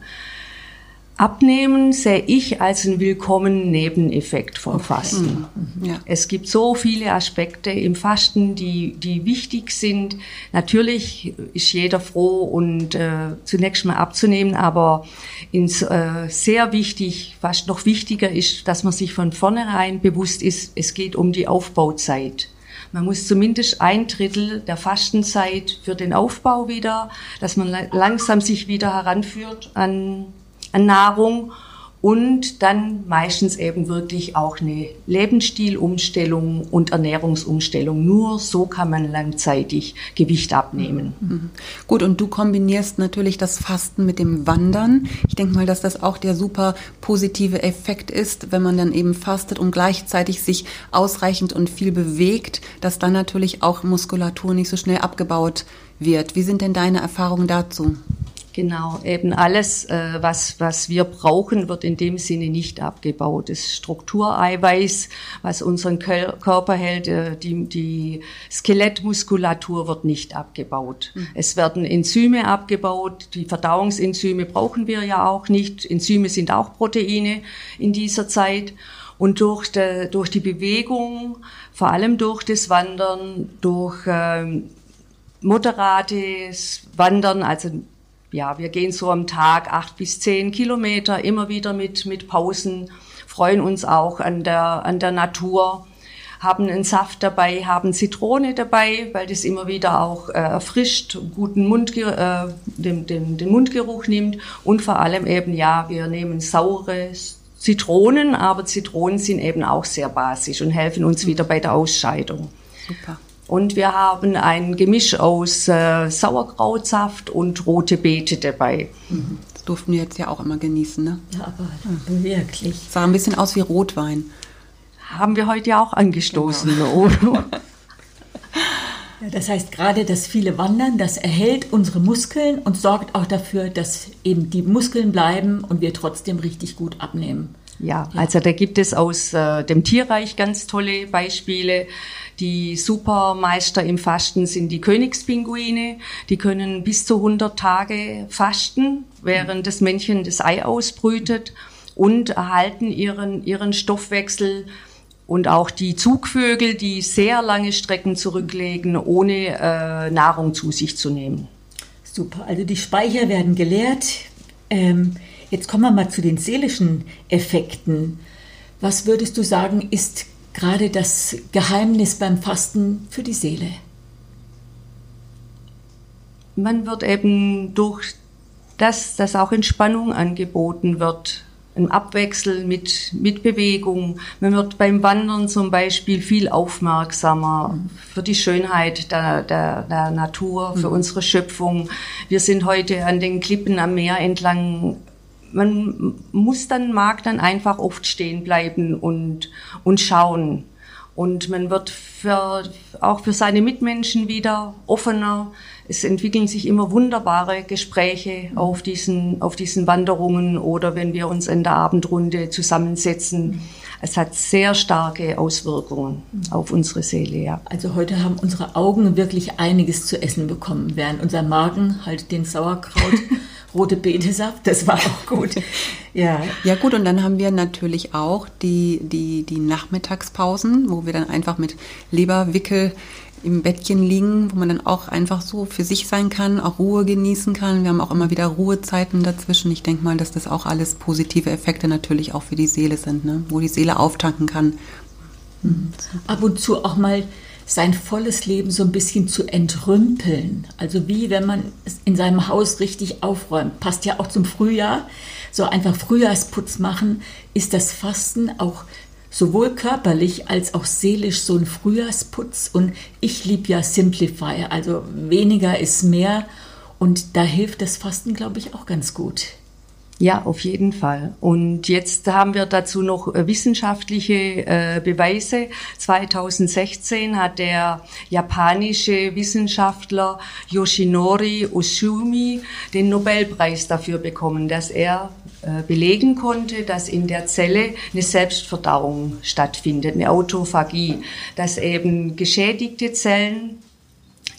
Abnehmen 1.20 1.92
sehe 1.92 2.24
ich 2.26 2.62
als 2.62 2.86
einen 2.86 2.98
willkommenen 2.98 3.70
Nebeneffekt 3.70 4.56
vom 4.56 4.80
Fasten. 4.80 5.44
Mhm. 5.54 5.84
Ja. 5.84 6.00
Es 6.06 6.28
gibt 6.28 6.48
so 6.48 6.74
viele 6.74 7.12
Aspekte 7.12 7.70
im 7.70 7.94
Fasten, 7.94 8.54
die, 8.54 8.94
die 8.94 9.26
wichtig 9.26 9.70
sind. 9.70 10.16
Natürlich 10.54 11.34
ist 11.52 11.74
jeder 11.74 12.00
froh 12.00 12.44
und 12.44 12.94
äh, 12.94 13.36
zunächst 13.44 13.84
mal 13.84 13.96
abzunehmen, 13.96 14.54
aber 14.54 15.06
ins, 15.52 15.82
äh, 15.82 16.28
sehr 16.28 16.72
wichtig, 16.72 17.36
fast 17.38 17.68
noch 17.68 17.84
wichtiger 17.84 18.30
ist, 18.30 18.66
dass 18.66 18.82
man 18.82 18.94
sich 18.94 19.12
von 19.12 19.32
vornherein 19.32 20.00
bewusst 20.00 20.42
ist, 20.42 20.72
es 20.74 20.94
geht 20.94 21.16
um 21.16 21.32
die 21.32 21.46
Aufbauzeit. 21.46 22.48
Man 22.92 23.04
muss 23.04 23.26
zumindest 23.26 23.82
ein 23.82 24.06
Drittel 24.06 24.60
der 24.60 24.78
Fastenzeit 24.78 25.78
für 25.82 25.94
den 25.94 26.14
Aufbau 26.14 26.66
wieder, 26.66 27.10
dass 27.40 27.58
man 27.58 27.68
langsam 27.92 28.40
sich 28.40 28.68
wieder 28.68 28.94
heranführt 28.94 29.70
an 29.74 30.32
an 30.72 30.86
Nahrung 30.86 31.52
und 32.02 32.62
dann 32.62 33.06
meistens 33.08 33.56
eben 33.56 33.88
wirklich 33.88 34.34
auch 34.34 34.58
eine 34.60 34.88
Lebensstilumstellung 35.06 36.62
und 36.70 36.92
Ernährungsumstellung. 36.92 38.04
Nur 38.04 38.38
so 38.38 38.64
kann 38.64 38.88
man 38.88 39.10
langzeitig 39.10 39.94
Gewicht 40.14 40.54
abnehmen. 40.54 41.12
Mhm. 41.20 41.50
Gut, 41.86 42.02
und 42.02 42.18
du 42.18 42.26
kombinierst 42.26 42.98
natürlich 42.98 43.36
das 43.36 43.58
Fasten 43.58 44.06
mit 44.06 44.18
dem 44.18 44.46
Wandern. 44.46 45.08
Ich 45.28 45.34
denke 45.34 45.54
mal, 45.54 45.66
dass 45.66 45.82
das 45.82 46.02
auch 46.02 46.16
der 46.16 46.34
super 46.34 46.74
positive 47.02 47.62
Effekt 47.62 48.10
ist, 48.10 48.50
wenn 48.50 48.62
man 48.62 48.78
dann 48.78 48.92
eben 48.92 49.12
fastet 49.12 49.58
und 49.58 49.70
gleichzeitig 49.70 50.42
sich 50.42 50.64
ausreichend 50.92 51.52
und 51.52 51.68
viel 51.68 51.92
bewegt, 51.92 52.62
dass 52.80 52.98
dann 52.98 53.12
natürlich 53.12 53.62
auch 53.62 53.82
Muskulatur 53.82 54.54
nicht 54.54 54.70
so 54.70 54.78
schnell 54.78 54.98
abgebaut 54.98 55.66
wird. 55.98 56.34
Wie 56.34 56.42
sind 56.42 56.62
denn 56.62 56.72
deine 56.72 57.00
Erfahrungen 57.00 57.46
dazu? 57.46 57.96
Genau, 58.52 58.99
eben 59.04 59.33
alles, 59.33 59.85
äh, 59.85 60.19
was, 60.21 60.59
was 60.59 60.88
wir 60.88 61.04
brauchen, 61.04 61.69
wird 61.69 61.85
in 61.85 61.97
dem 61.97 62.19
Sinne 62.19 62.49
nicht 62.49 62.80
abgebaut. 62.80 63.49
Das 63.49 63.76
Struktureiweiß, 63.76 65.09
was 65.42 65.62
unseren 65.62 66.00
Körper 66.00 66.75
hält, 66.75 67.07
äh, 67.07 67.37
die, 67.37 67.69
die 67.69 68.23
Skelettmuskulatur 68.50 69.87
wird 69.87 70.04
nicht 70.04 70.35
abgebaut. 70.35 71.12
Mhm. 71.14 71.28
Es 71.35 71.57
werden 71.57 71.85
Enzyme 71.85 72.47
abgebaut, 72.47 73.28
die 73.35 73.45
Verdauungsenzyme 73.45 74.47
brauchen 74.47 74.88
wir 74.88 75.04
ja 75.04 75.28
auch 75.28 75.49
nicht. 75.49 75.88
Enzyme 75.88 76.28
sind 76.28 76.50
auch 76.50 76.75
Proteine 76.75 77.42
in 77.78 77.92
dieser 77.92 78.26
Zeit. 78.26 78.73
Und 79.16 79.40
durch, 79.40 79.71
de, 79.71 80.09
durch 80.09 80.30
die 80.30 80.40
Bewegung, 80.40 81.37
vor 81.73 81.90
allem 81.90 82.16
durch 82.16 82.42
das 82.42 82.71
Wandern, 82.71 83.50
durch 83.61 83.99
ähm, 84.07 84.71
moderates 85.42 86.88
Wandern, 86.97 87.42
also 87.42 87.71
ja, 88.32 88.58
wir 88.58 88.68
gehen 88.68 88.92
so 88.92 89.10
am 89.10 89.26
Tag 89.26 89.72
acht 89.72 89.96
bis 89.96 90.20
zehn 90.20 90.52
Kilometer, 90.52 91.25
immer 91.25 91.49
wieder 91.49 91.72
mit, 91.72 92.06
mit 92.06 92.28
Pausen, 92.28 92.90
freuen 93.26 93.60
uns 93.60 93.84
auch 93.84 94.20
an 94.20 94.42
der, 94.44 94.84
an 94.84 94.99
der 94.99 95.12
Natur, 95.12 95.87
haben 96.40 96.68
einen 96.68 96.84
Saft 96.84 97.22
dabei, 97.22 97.64
haben 97.64 97.92
Zitrone 97.92 98.54
dabei, 98.54 99.10
weil 99.12 99.26
das 99.26 99.44
immer 99.44 99.66
wieder 99.66 100.00
auch 100.00 100.30
äh, 100.30 100.38
erfrischt, 100.38 101.18
guten 101.34 101.66
Mund, 101.66 101.96
äh, 101.96 102.46
den, 102.64 103.06
den, 103.06 103.37
den 103.37 103.50
Mundgeruch 103.50 104.06
nimmt 104.06 104.38
und 104.64 104.80
vor 104.80 104.99
allem 104.99 105.26
eben, 105.26 105.52
ja, 105.52 105.87
wir 105.88 106.06
nehmen 106.06 106.40
saure 106.40 107.12
Zitronen, 107.58 108.34
aber 108.34 108.64
Zitronen 108.64 109.18
sind 109.18 109.38
eben 109.38 109.62
auch 109.62 109.84
sehr 109.84 110.08
basisch 110.08 110.62
und 110.62 110.70
helfen 110.70 111.04
uns 111.04 111.26
wieder 111.26 111.44
bei 111.44 111.60
der 111.60 111.75
Ausscheidung. 111.75 112.49
Super. 112.88 113.18
Und 113.50 113.75
wir 113.75 113.92
haben 113.92 114.37
ein 114.37 114.76
Gemisch 114.76 115.19
aus 115.19 115.66
äh, 115.66 116.09
Sauerkrautsaft 116.09 117.30
und 117.30 117.66
rote 117.66 117.97
Beete 117.97 118.37
dabei. 118.37 118.90
Mhm. 119.09 119.38
Das 119.52 119.64
durften 119.64 119.90
wir 119.90 120.02
jetzt 120.02 120.21
ja 120.21 120.28
auch 120.28 120.38
immer 120.38 120.57
genießen, 120.57 121.02
ne? 121.02 121.19
Ja, 121.33 121.49
aber 121.49 121.69
mhm. 121.83 122.23
wirklich. 122.23 122.76
Sah 122.88 123.02
ein 123.02 123.11
bisschen 123.11 123.35
aus 123.35 123.57
wie 123.57 123.61
Rotwein. 123.61 124.26
Haben 125.00 125.35
wir 125.35 125.49
heute 125.49 125.71
ja 125.71 125.83
auch 125.83 125.92
angestoßen, 125.92 126.71
genau. 126.71 127.09
Ja, 129.21 129.28
das 129.28 129.50
heißt 129.50 129.71
gerade 129.71 130.07
das 130.07 130.26
viele 130.26 130.57
Wandern, 130.57 130.97
das 130.97 131.19
erhält 131.19 131.75
unsere 131.75 132.00
Muskeln 132.00 132.59
und 132.59 132.78
sorgt 132.78 133.14
auch 133.14 133.26
dafür, 133.26 133.69
dass 133.69 134.07
eben 134.25 134.49
die 134.49 134.62
Muskeln 134.62 135.12
bleiben 135.12 135.62
und 135.62 135.83
wir 135.83 135.92
trotzdem 135.92 136.38
richtig 136.38 136.75
gut 136.75 136.97
abnehmen. 137.00 137.54
Ja, 137.80 138.09
ja. 138.14 138.21
also 138.21 138.40
da 138.40 138.52
gibt 138.52 138.78
es 138.78 138.95
aus 138.95 139.33
äh, 139.33 139.64
dem 139.64 139.85
Tierreich 139.85 140.37
ganz 140.37 140.66
tolle 140.66 141.07
Beispiele. 141.07 141.87
Die 142.40 142.76
Supermeister 142.76 143.85
im 143.85 143.99
Fasten 143.99 144.47
sind 144.47 144.70
die 144.70 144.80
Königspinguine. 144.80 145.99
Die 146.30 146.38
können 146.38 146.82
bis 146.82 147.04
zu 147.04 147.16
100 147.16 147.59
Tage 147.59 148.26
fasten, 148.30 149.04
während 149.23 149.66
das 149.66 149.82
Männchen 149.82 150.25
das 150.25 150.40
Ei 150.40 150.64
ausbrütet 150.64 151.52
und 151.94 152.30
erhalten 152.30 152.90
ihren, 152.90 153.44
ihren 153.44 153.75
Stoffwechsel 153.75 154.64
und 155.26 155.49
auch 155.49 155.70
die 155.70 155.97
Zugvögel, 155.97 156.75
die 156.75 157.02
sehr 157.02 157.42
lange 157.42 157.73
Strecken 157.73 158.16
zurücklegen, 158.16 158.97
ohne 158.97 159.59
äh, 159.61 160.11
Nahrung 160.11 160.54
zu 160.54 160.73
sich 160.73 160.97
zu 160.97 161.11
nehmen. 161.11 161.47
Super, 162.02 162.47
also 162.49 162.64
die 162.64 162.76
Speicher 162.76 163.28
werden 163.28 163.54
geleert. 163.54 164.06
Ähm, 164.70 165.14
jetzt 165.50 165.68
kommen 165.68 165.82
wir 165.82 165.90
mal 165.90 166.09
zu 166.09 166.23
den 166.23 166.38
seelischen 166.38 167.04
Effekten. 167.28 168.18
Was 168.80 169.06
würdest 169.06 169.37
du 169.37 169.44
sagen, 169.44 169.88
ist 169.90 170.25
gerade 170.54 170.90
das 170.90 171.37
Geheimnis 171.52 172.16
beim 172.16 172.40
Fasten 172.42 173.07
für 173.11 173.23
die 173.23 173.35
Seele? 173.35 173.71
Man 176.57 176.87
wird 176.87 177.02
eben 177.02 177.75
durch 177.75 178.14
das, 178.76 179.16
dass 179.16 179.37
auch 179.37 179.52
Entspannung 179.52 180.12
angeboten 180.12 181.00
wird, 181.00 181.45
ein 181.76 181.90
Abwechsel 181.90 182.64
mit, 182.64 183.12
mit 183.14 183.42
Bewegung. 183.42 184.19
Man 184.40 184.52
wird 184.54 184.76
beim 184.76 185.02
Wandern 185.02 185.49
zum 185.49 185.71
Beispiel 185.71 186.21
viel 186.21 186.49
aufmerksamer 186.49 187.78
für 188.12 188.23
die 188.23 188.35
Schönheit 188.35 189.12
der, 189.12 189.42
der, 189.42 189.83
der 189.83 190.11
Natur, 190.11 190.75
für 190.76 190.88
mhm. 190.88 190.95
unsere 190.95 191.23
Schöpfung. 191.23 191.88
Wir 192.28 192.40
sind 192.40 192.64
heute 192.64 193.07
an 193.07 193.21
den 193.21 193.40
Klippen 193.40 193.78
am 193.78 193.95
Meer 193.95 194.19
entlang 194.19 194.97
man 195.52 196.14
muss 196.33 196.69
dann, 196.69 196.92
mag 196.92 197.23
dann 197.23 197.40
einfach 197.40 197.78
oft 197.78 198.07
stehen 198.07 198.45
bleiben 198.45 198.95
und, 198.95 199.50
und 199.84 200.00
schauen. 200.00 200.64
Und 201.16 201.49
man 201.49 201.68
wird 201.70 201.90
für, 201.90 202.62
auch 203.00 203.20
für 203.20 203.32
seine 203.32 203.60
Mitmenschen 203.60 204.28
wieder 204.28 204.75
offener. 204.87 205.52
Es 205.88 206.04
entwickeln 206.04 206.46
sich 206.46 206.66
immer 206.66 206.92
wunderbare 206.92 207.62
Gespräche 207.62 208.50
auf 208.54 208.80
diesen, 208.80 209.42
auf 209.42 209.56
diesen 209.56 209.87
Wanderungen 209.87 210.56
oder 210.56 210.94
wenn 210.94 211.12
wir 211.12 211.28
uns 211.28 211.46
in 211.46 211.64
der 211.64 211.75
Abendrunde 211.75 212.49
zusammensetzen. 212.49 213.60
Es 214.00 214.16
hat 214.16 214.34
sehr 214.34 214.75
starke 214.75 215.38
Auswirkungen 215.38 216.22
auf 216.50 216.70
unsere 216.70 217.02
Seele, 217.02 217.37
ja. 217.37 217.60
Also 217.66 217.94
heute 217.94 218.25
haben 218.25 218.37
unsere 218.40 218.75
Augen 218.75 219.16
wirklich 219.16 219.58
einiges 219.60 220.06
zu 220.06 220.22
essen 220.22 220.46
bekommen, 220.46 220.92
während 220.94 221.22
unser 221.22 221.42
Magen 221.42 222.06
halt 222.06 222.30
den 222.32 222.46
Sauerkraut 222.46 223.12
rote 223.74 223.96
Betesaft, 223.96 224.66
das 224.66 224.86
war 224.86 224.96
auch 224.96 225.26
gut. 225.26 225.50
Ja. 226.12 226.42
ja 226.64 226.74
gut, 226.74 226.94
und 226.94 227.04
dann 227.04 227.22
haben 227.22 227.38
wir 227.38 227.50
natürlich 227.50 228.14
auch 228.14 228.48
die, 228.62 229.00
die, 229.02 229.44
die 229.44 229.60
Nachmittagspausen, 229.60 230.90
wo 230.90 231.06
wir 231.06 231.12
dann 231.12 231.28
einfach 231.28 231.58
mit 231.58 231.76
Leberwickel 232.10 232.92
im 233.42 233.62
Bettchen 233.62 234.02
liegen, 234.02 234.52
wo 234.52 234.56
man 234.56 234.68
dann 234.68 234.86
auch 234.86 235.08
einfach 235.08 235.40
so 235.40 235.64
für 235.64 235.84
sich 235.84 236.06
sein 236.06 236.28
kann, 236.28 236.60
auch 236.60 236.78
Ruhe 236.78 237.04
genießen 237.04 237.54
kann. 237.54 237.82
Wir 237.82 237.90
haben 237.90 238.00
auch 238.00 238.10
immer 238.10 238.30
wieder 238.30 238.46
Ruhezeiten 238.46 239.22
dazwischen. 239.22 239.70
Ich 239.70 239.82
denke 239.82 240.04
mal, 240.04 240.16
dass 240.16 240.30
das 240.30 240.46
auch 240.46 240.66
alles 240.66 240.94
positive 240.94 241.50
Effekte 241.50 241.88
natürlich 241.88 242.34
auch 242.34 242.42
für 242.42 242.56
die 242.56 242.66
Seele 242.66 242.96
sind, 242.96 243.24
ne? 243.24 243.42
wo 243.48 243.60
die 243.60 243.68
Seele 243.68 243.98
auftanken 243.98 244.46
kann. 244.46 244.74
Mhm. 245.62 245.92
Ab 246.26 246.42
und 246.42 246.60
zu 246.60 246.84
auch 246.84 246.96
mal 246.96 247.24
sein 247.70 247.94
volles 247.94 248.46
Leben 248.46 248.72
so 248.72 248.82
ein 248.82 248.90
bisschen 248.90 249.28
zu 249.28 249.46
entrümpeln. 249.46 250.66
Also 250.76 251.06
wie 251.06 251.30
wenn 251.30 251.46
man 251.46 251.72
in 252.04 252.16
seinem 252.16 252.48
Haus 252.48 252.80
richtig 252.80 253.22
aufräumt. 253.22 253.78
Passt 253.78 254.04
ja 254.04 254.18
auch 254.18 254.26
zum 254.26 254.44
Frühjahr. 254.44 255.08
So 255.52 255.62
einfach 255.64 255.94
Frühjahrsputz 255.94 256.80
machen, 256.80 257.22
ist 257.54 257.72
das 257.72 257.92
Fasten 257.92 258.50
auch 258.58 258.84
sowohl 259.30 259.76
körperlich 259.76 260.48
als 260.48 260.74
auch 260.74 260.84
seelisch 260.84 261.42
so 261.42 261.56
ein 261.56 261.66
Frühjahrsputz. 261.66 262.70
Und 262.72 262.92
ich 263.20 263.44
liebe 263.44 263.68
ja 263.68 263.84
Simplify, 263.84 264.66
also 264.68 265.04
weniger 265.14 265.78
ist 265.78 266.02
mehr. 266.02 266.46
Und 266.98 267.36
da 267.36 267.42
hilft 267.42 267.82
das 267.82 267.96
Fasten, 267.96 268.34
glaube 268.34 268.58
ich, 268.58 268.74
auch 268.74 268.84
ganz 268.84 269.14
gut. 269.14 269.44
Ja, 270.20 270.42
auf 270.44 270.60
jeden 270.60 270.92
Fall. 270.92 271.32
Und 271.40 271.88
jetzt 271.88 272.26
haben 272.26 272.52
wir 272.52 272.66
dazu 272.66 273.00
noch 273.00 273.34
äh, 273.34 273.46
wissenschaftliche 273.46 274.34
äh, 274.66 275.00
Beweise. 275.02 275.68
2016 275.96 277.38
hat 277.38 277.58
der 277.58 278.02
japanische 278.28 279.34
Wissenschaftler 279.34 280.38
Yoshinori 280.68 281.68
Oshumi 281.72 282.60
den 282.92 283.08
Nobelpreis 283.08 283.88
dafür 283.88 284.18
bekommen, 284.18 284.68
dass 284.68 284.90
er 284.90 285.30
äh, 285.62 285.82
belegen 285.88 286.34
konnte, 286.34 286.82
dass 286.82 287.08
in 287.08 287.26
der 287.26 287.46
Zelle 287.46 287.94
eine 288.12 288.22
Selbstverdauung 288.22 289.38
stattfindet, 289.40 290.16
eine 290.16 290.30
Autophagie, 290.30 291.22
dass 291.56 291.78
eben 291.78 292.36
geschädigte 292.36 293.14
Zellen 293.14 293.78